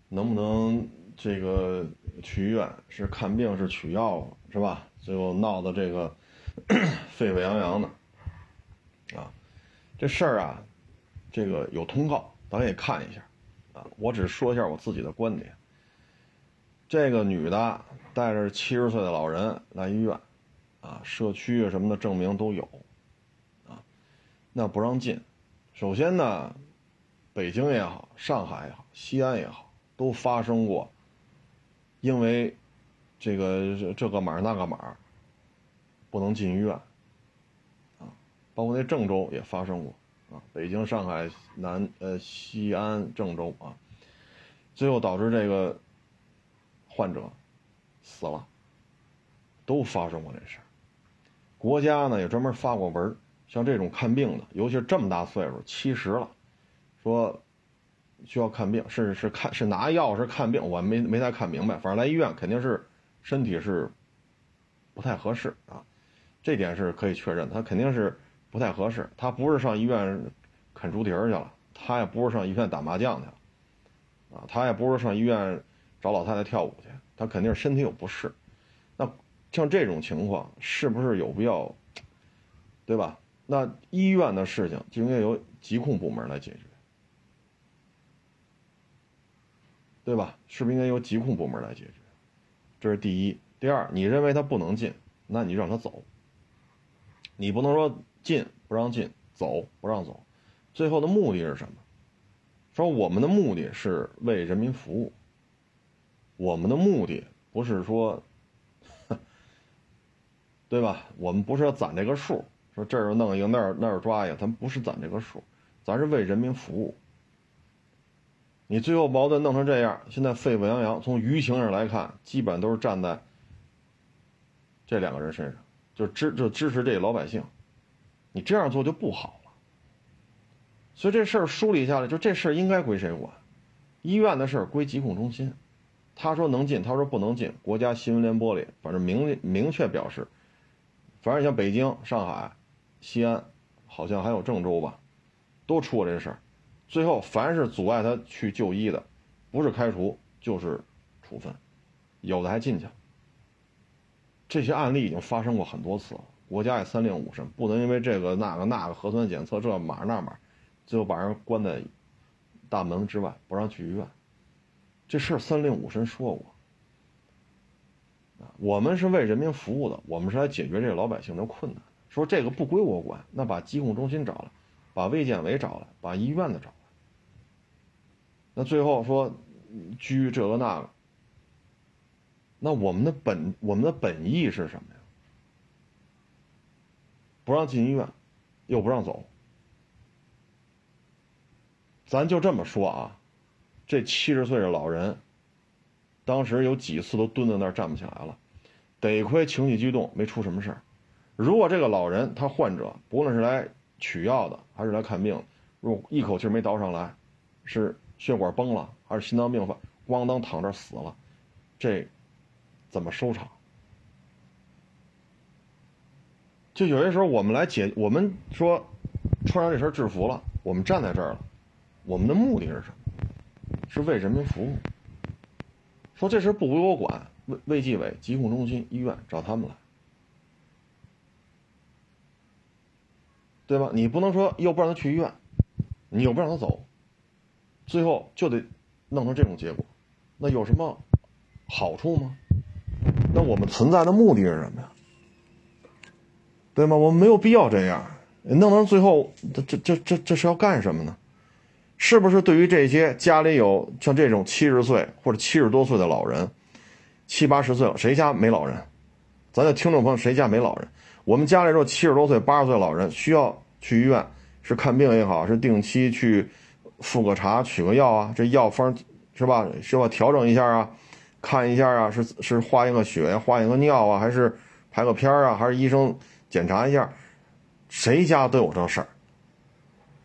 [0.09, 1.85] 能不能这个
[2.21, 2.69] 去医院？
[2.89, 4.85] 是看病是取药是吧？
[4.99, 6.13] 最后闹得这个
[7.15, 7.87] 沸沸扬扬的
[9.17, 9.31] 啊！
[9.97, 10.61] 这事儿啊，
[11.33, 13.21] 这个有通告，咱也看一下
[13.73, 13.85] 啊。
[13.97, 15.53] 我只说一下我自己的观点。
[16.87, 17.81] 这个女的
[18.13, 20.17] 带着七十岁的老人来医院
[20.79, 22.63] 啊，社区什么的证明都有
[23.67, 23.81] 啊，
[24.53, 25.19] 那不让进。
[25.73, 26.55] 首先呢，
[27.33, 30.87] 北京也好，上海也好，西安也好，都发生过，
[32.01, 32.55] 因为
[33.19, 34.95] 这个这个码那个码
[36.11, 36.75] 不能进医院
[37.97, 38.13] 啊，
[38.53, 39.95] 包括那郑州也发生过
[40.33, 43.73] 啊，北京、上海、南呃西安、郑州啊，
[44.73, 45.79] 最后导致这个
[46.87, 47.31] 患者
[48.01, 48.45] 死了，
[49.65, 50.63] 都发生过这事儿。
[51.57, 53.15] 国家呢也专门发过文。
[53.45, 56.27] 像这种看病的，尤其是这么大岁数，七十了，
[57.03, 57.43] 说
[58.25, 61.75] 需要看病，是是看是拿药是看病，我没没太看明白。
[61.75, 62.83] 反正来医院肯定是
[63.21, 63.91] 身体是
[64.95, 65.83] 不太合适啊，
[66.41, 68.17] 这点是可以确认，他肯定是
[68.53, 69.09] 不太合适。
[69.17, 70.23] 他不是上医院
[70.75, 73.33] 啃猪蹄儿去了，他也不是上医院打麻将去了，
[74.37, 75.59] 啊，他也不是上医院
[75.99, 76.87] 找老太太跳舞去，
[77.17, 78.31] 他肯定是身体有不适。
[78.95, 79.11] 那
[79.51, 81.73] 像这种情况，是不是有必要，
[82.85, 83.19] 对吧？
[83.47, 86.59] 那医院的事情就应该由疾控部门来解决，
[90.03, 90.37] 对吧？
[90.45, 91.93] 是不是应该由疾控部门来解决？
[92.79, 93.39] 这是第一。
[93.59, 94.93] 第二，你认为他不能进，
[95.25, 96.03] 那你让他走。
[97.35, 100.23] 你不能说进不让进，走不让走。
[100.73, 101.73] 最后的目的是什么？
[102.71, 105.13] 说我们的目的是为人民服务。
[106.37, 108.23] 我们的目的不是说，
[110.67, 111.05] 对吧？
[111.17, 112.43] 我们不是要攒这个数。
[112.73, 115.43] 说这儿又弄一个，那儿那儿抓一个，咱不是攒这个数，
[115.83, 116.97] 咱是为人民服务。
[118.65, 123.21] 你最后矛盾弄成这样，现在沸沸扬扬，从舆情上来看，基本都是站在
[124.87, 127.43] 这两个人身上，就支就支持这老百姓。
[128.33, 129.51] 你这样做就不好了。
[130.93, 133.33] 所以这事儿梳理下来，就这事儿应该归谁管？
[134.01, 135.53] 医院的事儿归疾控中心，
[136.13, 137.53] 他说能进，他说不能进。
[137.61, 140.27] 国家新闻联播里反正明明确表示，
[141.21, 142.51] 反正像北京、上海。
[142.99, 143.43] 西安，
[143.85, 144.97] 好像还有郑州吧，
[145.65, 146.39] 都出过这事儿。
[146.87, 149.03] 最后，凡是阻碍他去就医的，
[149.51, 150.79] 不是开除就是
[151.21, 151.53] 处分，
[152.21, 152.87] 有的还进去。
[154.47, 160.37] 这些案例已经发生过很多次了，国家也三令五申，不能因为这个那个那个核酸检测这码那码，
[160.85, 161.81] 最后把人关在
[162.69, 164.07] 大门之外，不让去医院。
[165.07, 166.53] 这事儿三令五申说过。
[168.57, 171.81] 我们是为人民服务的，我们是来解决这个老百姓的困难。
[172.07, 174.51] 说这个不归我管，那把疾控中心找来，
[174.93, 176.75] 把卫健委找来，把医院的找来。
[178.53, 179.35] 那最后说
[179.97, 180.89] 拘这个那个，
[182.59, 184.99] 那我们的本我们的本意是什么呀？
[187.43, 188.07] 不让进医院，
[188.67, 189.25] 又不让走。
[192.05, 193.17] 咱就这么说啊，
[193.87, 195.17] 这七十岁的老人，
[196.25, 198.37] 当时有几次都蹲在那儿站不起来了，
[198.99, 200.81] 得亏情绪激动，没出什么事儿。
[201.35, 205.43] 如果这个老人他患者不论是来取药的还是来看病，
[205.79, 207.15] 如果一口气没倒上来，
[207.63, 209.75] 是血管崩了还是心脏病发，
[210.07, 211.15] 咣当躺这死了，
[211.79, 212.07] 这
[212.89, 213.49] 怎么收场？
[216.73, 218.83] 就有些时候我们来解，我们说
[219.45, 221.39] 穿上这身制服了，我们站在这儿了，
[222.05, 222.95] 我们的目的是什么？
[223.87, 224.75] 是为人民服务。
[226.15, 229.75] 说这事不归我管，卫卫计委、疾控中心、医院找他们来，
[233.67, 233.91] 对吧？
[233.93, 235.31] 你不能说又不让他去医院，
[236.09, 236.85] 你又不让他走，
[237.85, 238.63] 最后就得
[239.09, 239.85] 弄成这种结果，
[240.37, 240.97] 那有什么
[241.67, 242.35] 好处吗？
[243.33, 244.89] 那我们存在的目的是什么呀？
[246.73, 246.95] 对吗？
[246.95, 248.03] 我们没有必要这样，
[248.43, 251.15] 弄到最后，这这这这这是要干什么呢？
[251.97, 256.49] 是不是对于这些家里有像这种七十岁或者七十多岁的老人，
[257.27, 258.75] 七八十岁了，谁家没老人？
[259.53, 260.87] 咱的听众朋友，谁家没老人？
[261.23, 264.25] 我们家里说七十多岁、八十岁老人需要去医院，
[264.63, 266.49] 是看病也好，是定期去
[266.99, 268.93] 复个查、取个药啊，这药方
[269.35, 269.65] 是吧？
[269.81, 270.89] 需要调整一下啊，
[271.41, 274.53] 看一下啊，是是化验个血、化验个尿啊，还是
[274.91, 276.13] 拍个片啊，还是医生？
[276.53, 277.11] 检查一下，
[277.89, 279.07] 谁家都有这事儿。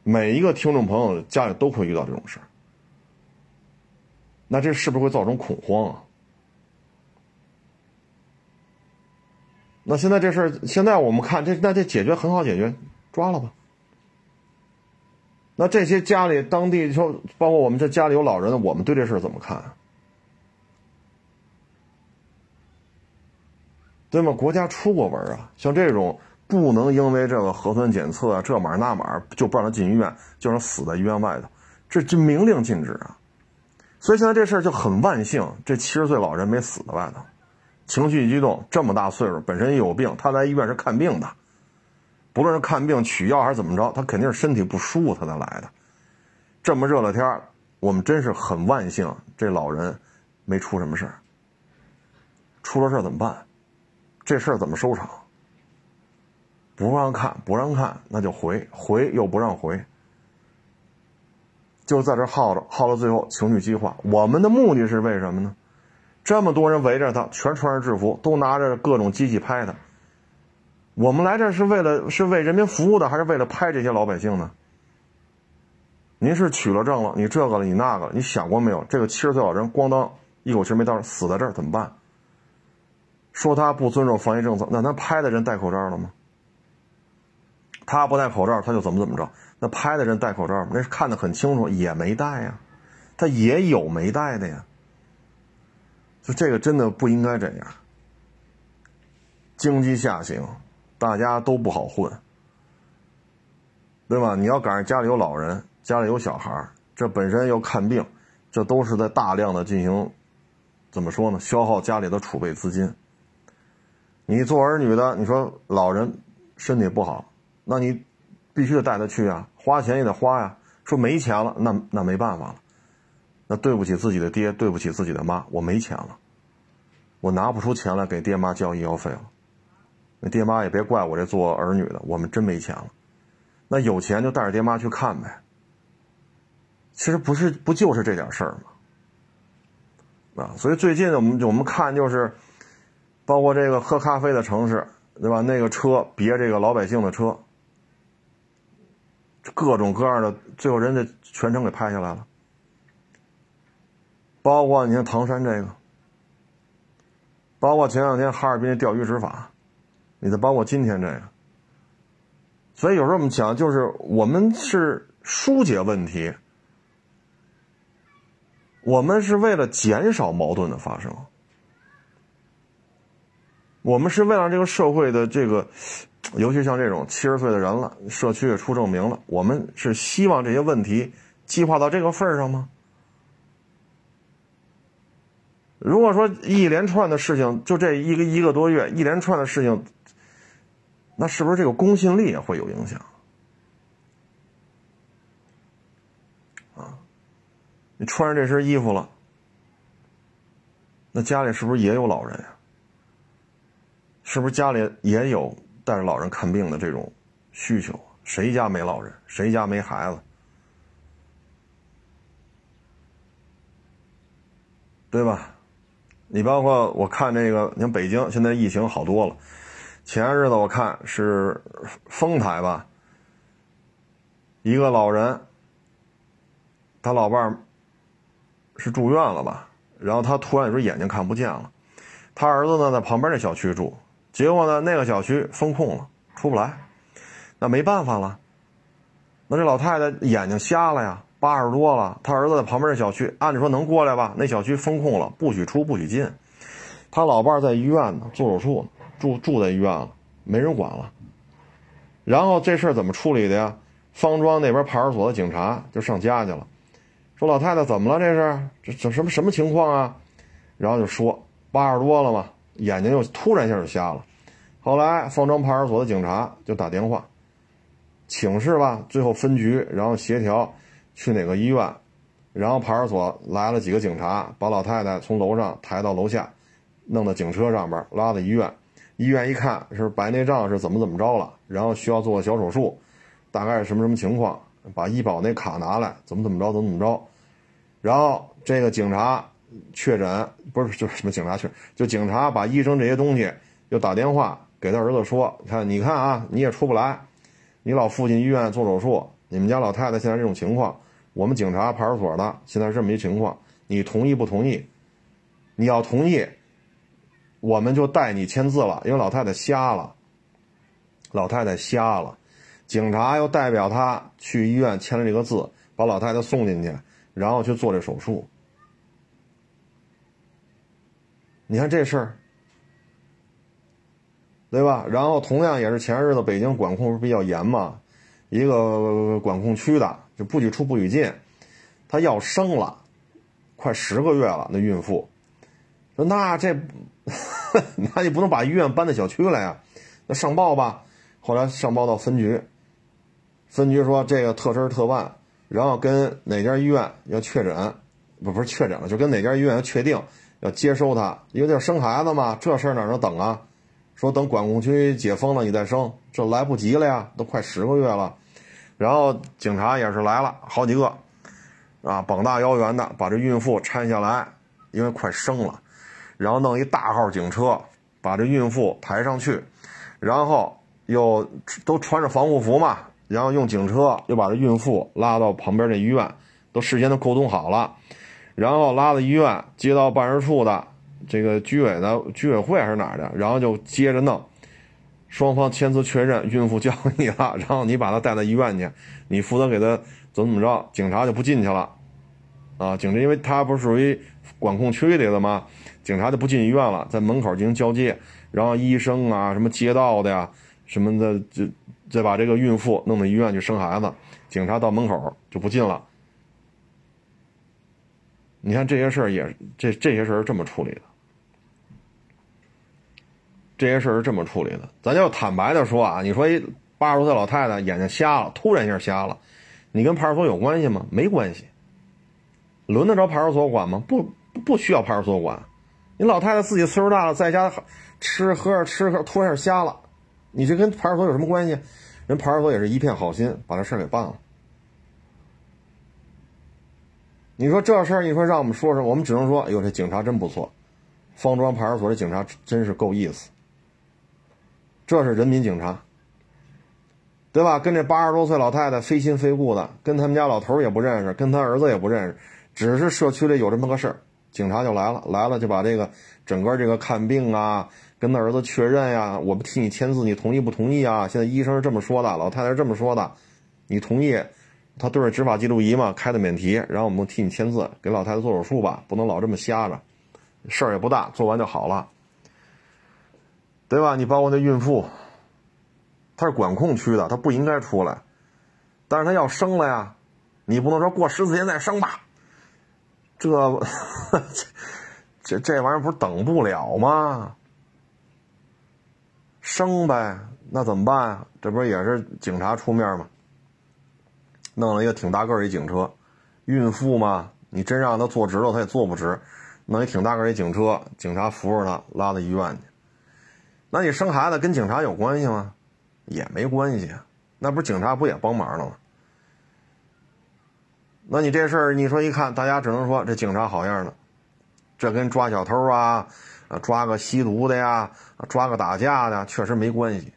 [0.02, 2.44] 每一个听众朋友家里都会遇到这种事儿，
[4.46, 6.04] 那这是不是会造成恐慌啊？
[9.84, 12.74] 那现在这事儿，现在我们看这，那这解决很好解决，
[13.10, 13.50] 抓了吧。
[15.56, 19.64] 那这些家里当地说，包括我们这家里有老人的，我们对这事儿怎么看？
[24.10, 24.32] 对吗？
[24.32, 31.48] 国家出过文啊，像这种不能因为这个核酸检测啊，这码那码就不让他进医院，就让死在医院外头，
[31.90, 33.16] 这这明令禁止啊。
[34.00, 37.20] 所以现在这事儿就很万幸，这七十岁老人没死在外头，
[37.86, 41.28] 情绪一激动，这么大岁数，本身也有病，他来医院是看病的，
[42.32, 45.68] 不论是看病取药还是怎么着，他肯定是身体不舒服他才来的。
[46.62, 47.40] 这么热的天
[47.80, 49.98] 我们真是很万幸，这老人
[50.44, 51.18] 没出什么事儿。
[52.62, 53.44] 出了事儿怎么办？
[54.28, 55.08] 这事儿怎么收场？
[56.76, 59.82] 不让看，不让看，那就回回又不让回，
[61.86, 63.96] 就在这耗着，耗到最后情绪激化。
[64.02, 65.56] 我们的目的是为什么呢？
[66.24, 69.74] 这么多人围着他，全穿着制服，都拿着各种机器拍他。
[70.92, 74.50] 我们来这是为了是为人民服务的，还是为了拍这些老百姓呢？
[76.18, 78.84] 您是取了证了，你这个了，你那个了，你想过没有？
[78.90, 80.12] 这个七十岁老人咣当
[80.42, 81.94] 一口气没到，死在这儿怎么办？
[83.38, 86.10] 说他不遵守防疫政策，那他拍的人戴口罩了吗？
[87.86, 89.30] 他不戴口罩，他就怎么怎么着？
[89.60, 92.58] 那拍的人戴口罩，那是看得很清楚，也没戴呀，
[93.16, 94.64] 他也有没戴的呀。
[96.20, 97.66] 就这个真的不应该这样。
[99.56, 100.44] 经济下行，
[100.98, 102.12] 大家都不好混，
[104.08, 104.34] 对吧？
[104.34, 108.04] 你要赶上家里有老人，家里有小孩，这本身要看病，
[108.50, 110.10] 这都是在大量的进行，
[110.90, 111.38] 怎么说呢？
[111.38, 112.92] 消耗家里的储备资金。
[114.30, 116.18] 你做儿女的，你说老人
[116.58, 117.32] 身体不好，
[117.64, 118.04] 那你
[118.52, 120.58] 必须得带他去啊，花钱也得花呀。
[120.84, 122.56] 说没钱了，那那没办法了，
[123.46, 126.18] 那对不起自己的爹，对不起自己的妈，我没钱了，
[127.20, 129.22] 我拿不出钱来给爹妈交医药费了。
[130.20, 132.88] 那爹妈也别怪我这做儿女的，我们真没钱了。
[133.66, 135.40] 那有钱就带着爹妈去看呗。
[136.92, 138.58] 其实不是，不就是这点事儿
[140.36, 140.44] 吗？
[140.44, 142.34] 啊，所以最近我们我们看就是。
[143.28, 144.88] 包括这个喝咖啡的城市，
[145.20, 145.42] 对吧？
[145.42, 147.38] 那个车别这个老百姓的车，
[149.52, 152.26] 各种各样的，最后人家全程给拍下来了。
[154.40, 155.68] 包括你像唐山这个，
[157.58, 159.50] 包括前两天哈尔滨钓鱼执法，
[160.20, 161.22] 你再包括今天这个，
[162.74, 166.32] 所以有时候我们讲，就是我们是疏解问题，
[168.84, 171.14] 我们是为了减少矛盾的发生。
[173.88, 175.66] 我们是为了这个社会的这个，
[176.34, 181.14] 尤其像这种七十岁的人了，社区也出证明了，我们是希望这些问题
[181.46, 182.68] 激化到这个份儿上吗？
[185.78, 189.82] 如果说一连串的事情，就这一个一个多月，一连串的事情，
[191.16, 193.00] 那是不是这个公信力也会有影响？
[196.76, 196.98] 啊，
[197.96, 199.08] 你穿上这身衣服了，
[201.10, 202.54] 那家里是不是也有老人呀？
[204.30, 205.56] 是不是家里也有
[205.86, 207.10] 带着老人看病的这种
[207.50, 207.98] 需求？
[208.24, 209.10] 谁家没老人？
[209.26, 210.20] 谁家没孩子？
[215.08, 215.54] 对吧？
[216.26, 219.34] 你包括我看这个，你看北京现在疫情好多了。
[220.04, 221.58] 前日子我看是
[222.04, 222.84] 丰台吧，
[224.60, 225.40] 一个老人，
[227.00, 227.58] 他老伴儿
[228.76, 229.70] 是住院了吧？
[229.98, 231.72] 然后他突然说眼睛看不见了，
[232.34, 233.96] 他儿子呢在旁边那小区住，
[234.38, 236.72] 结果呢那个小区封控了，出不来，
[237.58, 238.38] 那没办法了，
[239.48, 244.34] 那这老太太眼睛瞎了呀，八十多了，他儿子在旁边那小区，按理说能过来吧？
[244.36, 246.30] 那小区封控了，不许出不许进，
[247.10, 248.86] 他老伴在医院呢，做手术，
[249.18, 250.08] 住住在医院了，
[250.44, 251.10] 没人管了。
[252.24, 253.74] 然后这事儿怎么处理的呀？
[254.12, 256.64] 方庄那边派出所的警察就上家去了，
[257.34, 258.20] 说老太太怎么了？
[258.20, 260.16] 这是这这什么什么情况啊？
[260.76, 262.46] 然后就说八十多了嘛，
[262.78, 264.24] 眼睛又突然一下就瞎了。
[264.80, 267.24] 后来方庄派出所的警察就打电话
[268.26, 270.72] 请示吧，最后分局然后协调
[271.14, 271.94] 去哪个医院，
[272.52, 276.50] 然后派出所来了几个警察，把老太太从楼上抬到楼下，
[277.06, 278.70] 弄到警车上边拉到医院。
[279.16, 282.96] 医院一看是白内障是怎么怎么着了，然后需要做个小手术，
[283.50, 284.60] 大概是什么什么情况，
[284.94, 287.20] 把医保那卡拿来，怎么怎么着怎么怎么着，
[288.00, 289.44] 然后这个警察
[289.92, 293.52] 确诊不是就是什么警察确就警察把医生这些东西
[293.90, 297.20] 又打电话给他儿子说，看你看啊你也出不来，
[297.82, 300.98] 你老父亲医院做手术，你们家老太太现在这种情况，
[301.34, 304.84] 我们警察派出所的现在这么一情况，你同意不同意？
[305.76, 306.46] 你要同意。
[307.60, 310.14] 我们就带你签字了，因为老太太瞎了。
[311.32, 312.38] 老太太瞎了，
[312.86, 316.96] 警察又代表他去医院签了这个字，把老太太送进去，
[317.34, 318.48] 然后去做这手术。
[321.68, 322.36] 你看这事儿，
[324.70, 325.06] 对吧？
[325.08, 328.00] 然后同样也是前日子北京管控比较严嘛，
[328.48, 331.32] 一个管控区的就不许出不许进，
[332.08, 332.98] 他要生了，
[333.76, 335.28] 快十个月了，那孕妇
[336.16, 336.76] 说那这。
[338.14, 339.80] 那你不能把医院搬到小区来呀？
[340.26, 341.02] 那上报吧。
[341.40, 342.62] 后来上报到分局，
[343.66, 345.34] 分局说这个特事特办，
[345.68, 347.92] 然后跟哪家医院要确诊，
[348.42, 350.22] 不不是确诊了，就跟哪家医院要确定
[350.60, 353.60] 要接收他，因为要生孩子嘛，这事儿哪能等啊？
[354.14, 358.34] 说等管控区解封了你再生，这来不及了呀，都快十个月了。
[358.96, 361.12] 然后警察也是来了好几个，
[362.02, 364.48] 啊，膀大腰圆的把这孕妇搀下来，
[364.90, 365.80] 因为快生了。
[366.36, 367.80] 然后弄一大号警车，
[368.20, 369.62] 把这孕妇抬上去，
[370.18, 371.48] 然后又
[371.84, 372.98] 都穿着防护服嘛，
[373.28, 376.34] 然后用警车又把这孕妇拉到旁边这医院，
[376.72, 377.94] 都事先都沟通好了，
[378.58, 380.84] 然后拉到医院，接到办事处的
[381.28, 384.42] 这个居委的居委会还是哪儿的，然后就接着弄，
[385.28, 388.90] 双方签字确认孕妇交给你了， 然后你把她带到医院去，
[389.28, 389.96] 你负责给她
[390.32, 391.88] 怎么怎么着，警察就不进去了，
[392.78, 394.20] 啊，警察因为他不是属于
[394.58, 395.64] 管控区里的吗？
[396.02, 398.18] 警察就不进医院了，在门口进行交接，
[398.50, 400.50] 然后医生啊、什么街道的呀、
[400.84, 401.64] 什么的，就
[402.10, 404.12] 再把这个孕妇弄到医院去生孩子。
[404.48, 406.02] 警察到门口就不进了。
[408.60, 411.00] 你看这些事儿也这这些事儿是这么处理的，
[413.76, 414.88] 这些事儿是这么处理的。
[415.02, 416.64] 咱就坦白的说啊，你说一
[416.98, 419.38] 八十多岁老太太眼睛瞎了，突然一下瞎了，
[419.92, 421.06] 你跟派出所有关系吗？
[421.10, 421.64] 没关系。
[422.86, 424.02] 轮得着派出所管吗？
[424.08, 424.32] 不，
[424.64, 425.62] 不需要派出所管。
[426.16, 427.72] 你老太太自己岁数大了，在家
[428.18, 430.00] 吃喝着吃喝，突然瞎了，
[430.50, 431.78] 你这跟派出所有什么关系？
[432.26, 434.34] 人派出所也是一片好心，把这事儿给办了。
[437.60, 440.70] 你说这事儿，你说让我们说说，我们只能说，哎呦，这警察真不错，
[441.34, 443.50] 方庄派出所的警察真是够意思。
[445.08, 445.98] 这是人民警察，
[447.50, 447.80] 对吧？
[447.80, 452.36] 跟这八十多岁老太太非亲非故的，跟他们家老头也不认识，跟他儿子也不认识，
[452.76, 454.16] 只是社区里有这么个事儿。
[454.52, 456.08] 警察就来了，来了就把这个
[456.46, 457.88] 整个这个看病啊，
[458.20, 461.26] 跟他儿子确认呀，我们替你签字，你同意不同意啊？
[461.26, 463.32] 现在医生是这么说的，老太太是这么说的，
[463.88, 464.40] 你同意？
[464.98, 470.00] 他对着执法记录仪嘛，开的免提，然后我们替你签字，给老太太做手术吧，不能老这么瞎着，
[470.68, 472.08] 事儿也不大，做完就好了，
[473.88, 474.16] 对吧？
[474.16, 475.06] 你包括那孕妇，
[476.36, 478.22] 她是管控区的，她不应该出来，
[479.06, 480.14] 但是她要生了呀，
[480.64, 482.22] 你不能说过十四天再生吧。
[483.38, 483.48] 这
[485.44, 487.54] 这这玩意儿不是等不了吗？
[489.60, 490.38] 生呗，
[490.70, 491.46] 那怎么办呀？
[491.62, 493.28] 这不是也是警察出面吗？
[494.78, 496.12] 弄了一个挺大个儿一警车，
[496.66, 499.40] 孕妇嘛，你真让她坐直了，她也坐不直。
[499.86, 502.82] 弄一挺大个儿一警车，警察扶着她拉到医院去。
[503.90, 505.74] 那你生孩子跟警察有关系吗？
[506.26, 507.12] 也没关系，
[507.58, 508.92] 那不是警察不也帮忙了吗？
[511.26, 514.14] 那你这事儿，你说一看，大家只能说这警察好样的，
[514.96, 516.28] 这跟抓小偷啊，
[516.82, 518.10] 抓个吸毒的呀，
[518.48, 520.32] 抓个打架的，确实没关系，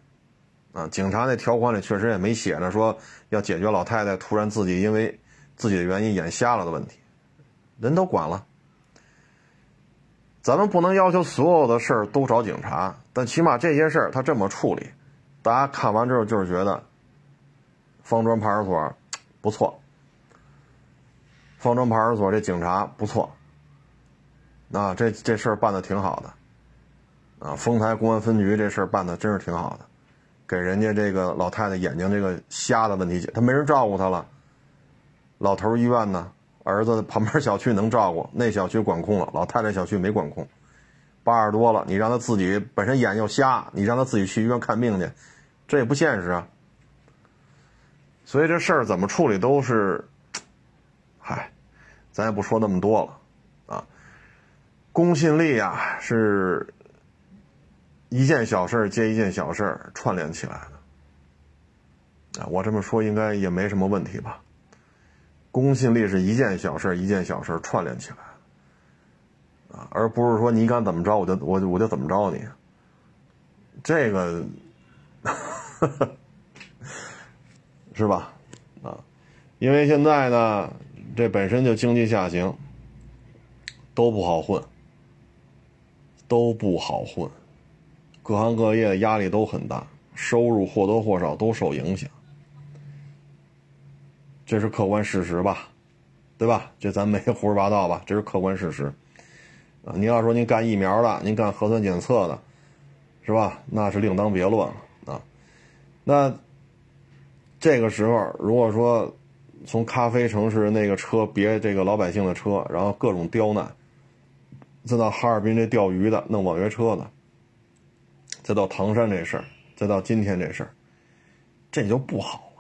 [0.74, 2.97] 啊，警察那条款里确实也没写着说
[3.30, 5.19] 要解决老太太突然自己因为
[5.57, 6.97] 自己的原因眼瞎了的问题，
[7.80, 8.45] 人都管了，
[10.41, 14.89] 咱们不能要求所有的事儿都找警察，但起码这些事儿他这么处理，
[15.41, 16.82] 大家看完之后就是觉得
[18.01, 18.93] 方庄派出所
[19.41, 19.80] 不错，
[21.57, 23.30] 方庄派出所这警察不错，
[24.72, 29.86] 啊，这这事儿办的挺好的，啊，丰台公安分局这事儿办的真是挺好的，
[30.51, 34.27] 给人家这个老太太眼睛这个瞎的问题解，他没人照顾他了，
[35.37, 36.29] 老头医院呢？
[36.65, 40.45] 儿子旁边小区能照顾，那小区管控了，老太太小区没管控。
[41.23, 45.09] 八十多了，你让他自己本身眼又瞎，你让他自己去医院看病去，
[45.69, 46.45] 这也不现实啊。
[48.25, 50.03] 所以这事儿怎么处理都是，
[51.17, 51.49] 嗨，
[52.11, 53.85] 咱也不说那么多了啊。
[54.91, 56.67] 公信力啊，是
[58.12, 60.62] 一件小事接一件小事串联起来
[62.34, 62.47] 的啊。
[62.47, 64.43] 我这么说应该也没什么问题吧。
[65.49, 68.18] 公信力是一件小事一件小事串联起来
[69.78, 72.43] 啊，而不是说你敢怎么着我就我我就怎么着你。
[73.84, 74.45] 这个
[77.95, 78.34] 是吧？
[78.84, 78.97] 啊，
[79.59, 80.74] 因为现在呢，
[81.16, 82.55] 这本身就经济下行，
[83.93, 84.64] 都不好混，
[86.28, 87.30] 都不好混，
[88.24, 92.09] 各行各业的压力都很大，收入或多或少都受影响。
[94.45, 95.69] 这是客观事实吧，
[96.38, 96.72] 对吧？
[96.80, 98.01] 这咱没胡说八道吧？
[98.05, 98.91] 这是客观事实，
[99.86, 102.39] 啊，你要说您干疫苗的，您干核酸检测的，
[103.24, 103.59] 是吧？
[103.65, 104.74] 那是另当别论了
[105.05, 105.22] 啊。
[106.03, 106.34] 那
[107.59, 109.15] 这个时候，如果说
[109.65, 113.72] 从咖啡城市那个车别这个老百姓的车，然后各种刁难，
[114.84, 117.09] 再到哈尔滨这钓鱼的弄网约车的，
[118.51, 119.45] 再到唐山这事儿，
[119.77, 120.73] 再到今天这事儿，
[121.71, 122.51] 这就不好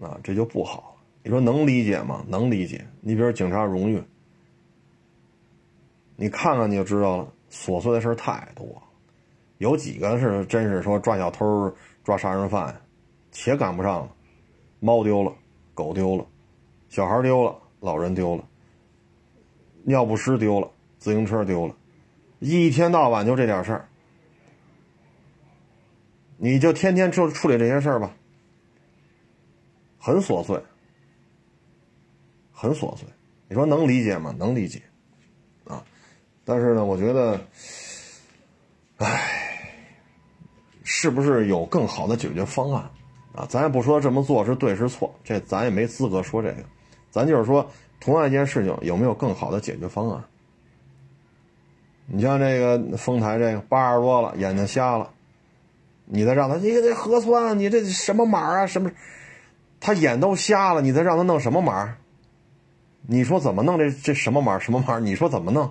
[0.00, 0.08] 了。
[0.08, 1.02] 啊，这就不好了。
[1.22, 2.24] 你说能理解吗？
[2.26, 2.84] 能理解。
[3.00, 4.02] 你比如警察荣誉，
[6.16, 7.32] 你看看你就知道了。
[7.48, 8.66] 琐碎的事太多，
[9.58, 11.72] 有几个是真是说抓小偷、
[12.02, 12.74] 抓杀人犯，
[13.30, 14.12] 且赶不上了。
[14.80, 15.32] 猫丢了，
[15.74, 16.26] 狗丢了，
[16.88, 18.44] 小孩丢了，老人丢了，
[19.84, 21.76] 尿不湿丢了，自行车丢了，
[22.40, 23.88] 一天到晚就这点事儿，
[26.42, 28.10] 你就天天处处理这些事儿吧。
[29.98, 30.58] 很琐碎，
[32.50, 33.06] 很琐碎，
[33.46, 34.34] 你说能理解吗？
[34.38, 34.80] 能理解，
[35.66, 35.84] 啊，
[36.42, 37.38] 但是呢，我觉得，
[38.96, 39.76] 唉，
[40.82, 42.90] 是不是有更好的解决方案？
[43.34, 46.64] 啊，咱也不说这么做是对是错，这咱也没资格说这个，
[47.10, 47.70] 咱就是说，
[48.00, 50.24] 同样一件事情有没有更好的解决方案？
[52.06, 55.12] 你像这个丰台这个八十多了，眼睛瞎了，
[56.12, 58.66] 你再让他，你这核酸，你这什么码啊？
[58.66, 58.90] 什么？
[59.78, 61.96] 他眼都瞎了，你再让他弄什么码？
[63.06, 64.98] 你说怎么弄这这什么码什么码？
[64.98, 65.70] 你说怎么弄？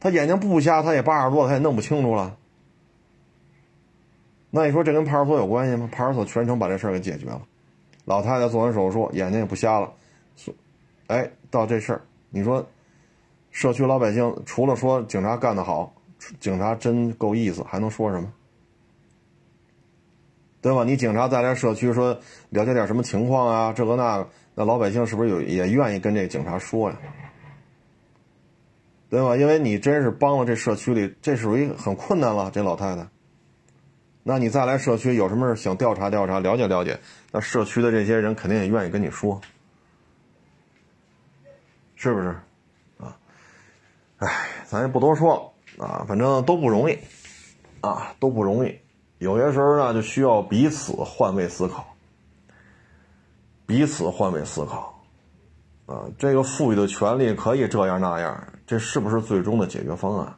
[0.00, 2.36] 他眼睛不瞎，他也八十多，他也弄不清楚了。
[4.50, 5.88] 那你说这跟派出所有关系吗？
[5.92, 7.42] 派出所全程把这事儿给解决了，
[8.06, 9.92] 老太太做完手术，眼睛也不瞎了。
[11.08, 12.66] 哎，到这事儿，你说
[13.50, 15.92] 社区老百姓除了说警察干得好，
[16.40, 18.32] 警察真够意思，还能说什么？
[20.60, 20.84] 对吧？
[20.84, 22.18] 你警察在这社区说
[22.50, 23.72] 了解点什么情况啊？
[23.72, 26.96] 这个那个，那老百姓是不是有也愿意跟这警察说呀？
[29.10, 29.36] 对吧？
[29.36, 32.50] 因为你真是帮了这社区里，这属于很困难了。
[32.50, 33.06] 这老太太，
[34.22, 36.98] 那你再来社区有什么事想调查调查、了解了解，
[37.32, 39.40] 那社区的这些人肯定也愿意跟你说，
[41.94, 42.36] 是不是？
[42.98, 43.16] 啊，
[44.18, 44.28] 哎，
[44.66, 46.98] 咱也不多说了啊，反正都不容易
[47.80, 48.78] 啊，都不容易。
[49.18, 51.84] 有些时候呢，就需要彼此换位思考，
[53.66, 55.02] 彼此换位思考，
[55.86, 60.36] 啊，这个赋予的权利可以这样那样，这是不是最终的解决方案？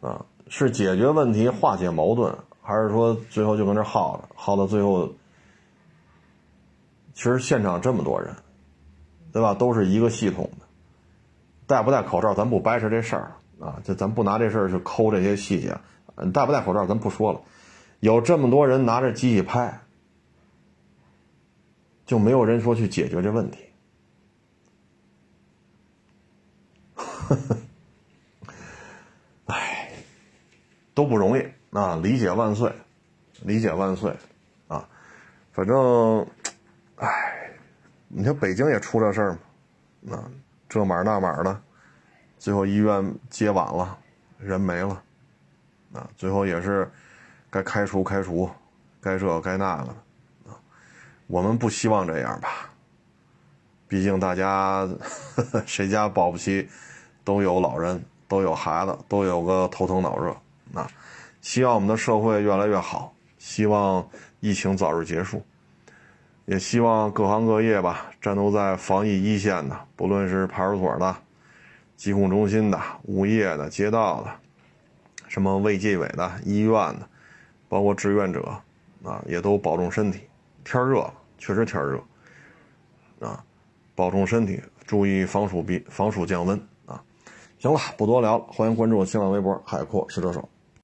[0.00, 5.08] 啊，是解决问题、化解矛盾，还是说最后就跟这耗着，耗到最后，
[7.14, 8.34] 其实现场这么多人，
[9.32, 9.54] 对吧？
[9.54, 10.66] 都是一个系统的，
[11.66, 15.78] 戴不戴口罩，咱不掰扯这事儿啊，就咱不拿这事儿去抠这些细节。
[16.22, 17.40] 你戴不戴口罩，咱不说了。
[18.00, 19.80] 有这么多人拿着机器拍，
[22.06, 23.58] 就没有人说去解决这问题。
[29.46, 29.90] 哎，
[30.94, 31.96] 都不容易啊！
[32.02, 32.70] 理解万岁，
[33.42, 34.14] 理解万岁
[34.68, 34.86] 啊！
[35.52, 36.26] 反正，
[36.96, 37.50] 哎，
[38.08, 39.38] 你看北京也出这事儿
[40.02, 40.30] 嘛，啊，
[40.68, 41.62] 这码那码的，
[42.38, 43.98] 最后医院接晚了，
[44.38, 45.02] 人没了。
[45.94, 46.90] 啊，最后也是
[47.48, 48.50] 该开除开除，
[49.00, 49.88] 该这该那个
[50.50, 50.58] 啊。
[51.28, 52.68] 我们不希望这样吧，
[53.88, 54.86] 毕竟大家
[55.34, 56.68] 呵 呵谁家保不齐
[57.24, 60.36] 都有老人，都有孩子，都有个头疼脑热
[60.78, 60.86] 啊。
[61.40, 64.06] 希望我们的社会越来越好，希望
[64.40, 65.42] 疫情早日结束，
[66.46, 71.16] 也希望各行各业吧，战斗在防疫一线的，不论是派出所的、
[71.96, 74.30] 疾控中心的、物业的、街道的，
[75.34, 77.08] 什么卫计委的、医院的，
[77.68, 78.56] 包括志愿者
[79.02, 80.20] 啊，也都保重身体。
[80.62, 82.00] 天热了，确实天热
[83.18, 83.44] 啊，
[83.96, 86.56] 保重身体，注意防暑避防暑降温
[86.86, 87.02] 啊。
[87.58, 90.48] 行了，不多聊了，欢迎关注我新浪微博海阔试车手。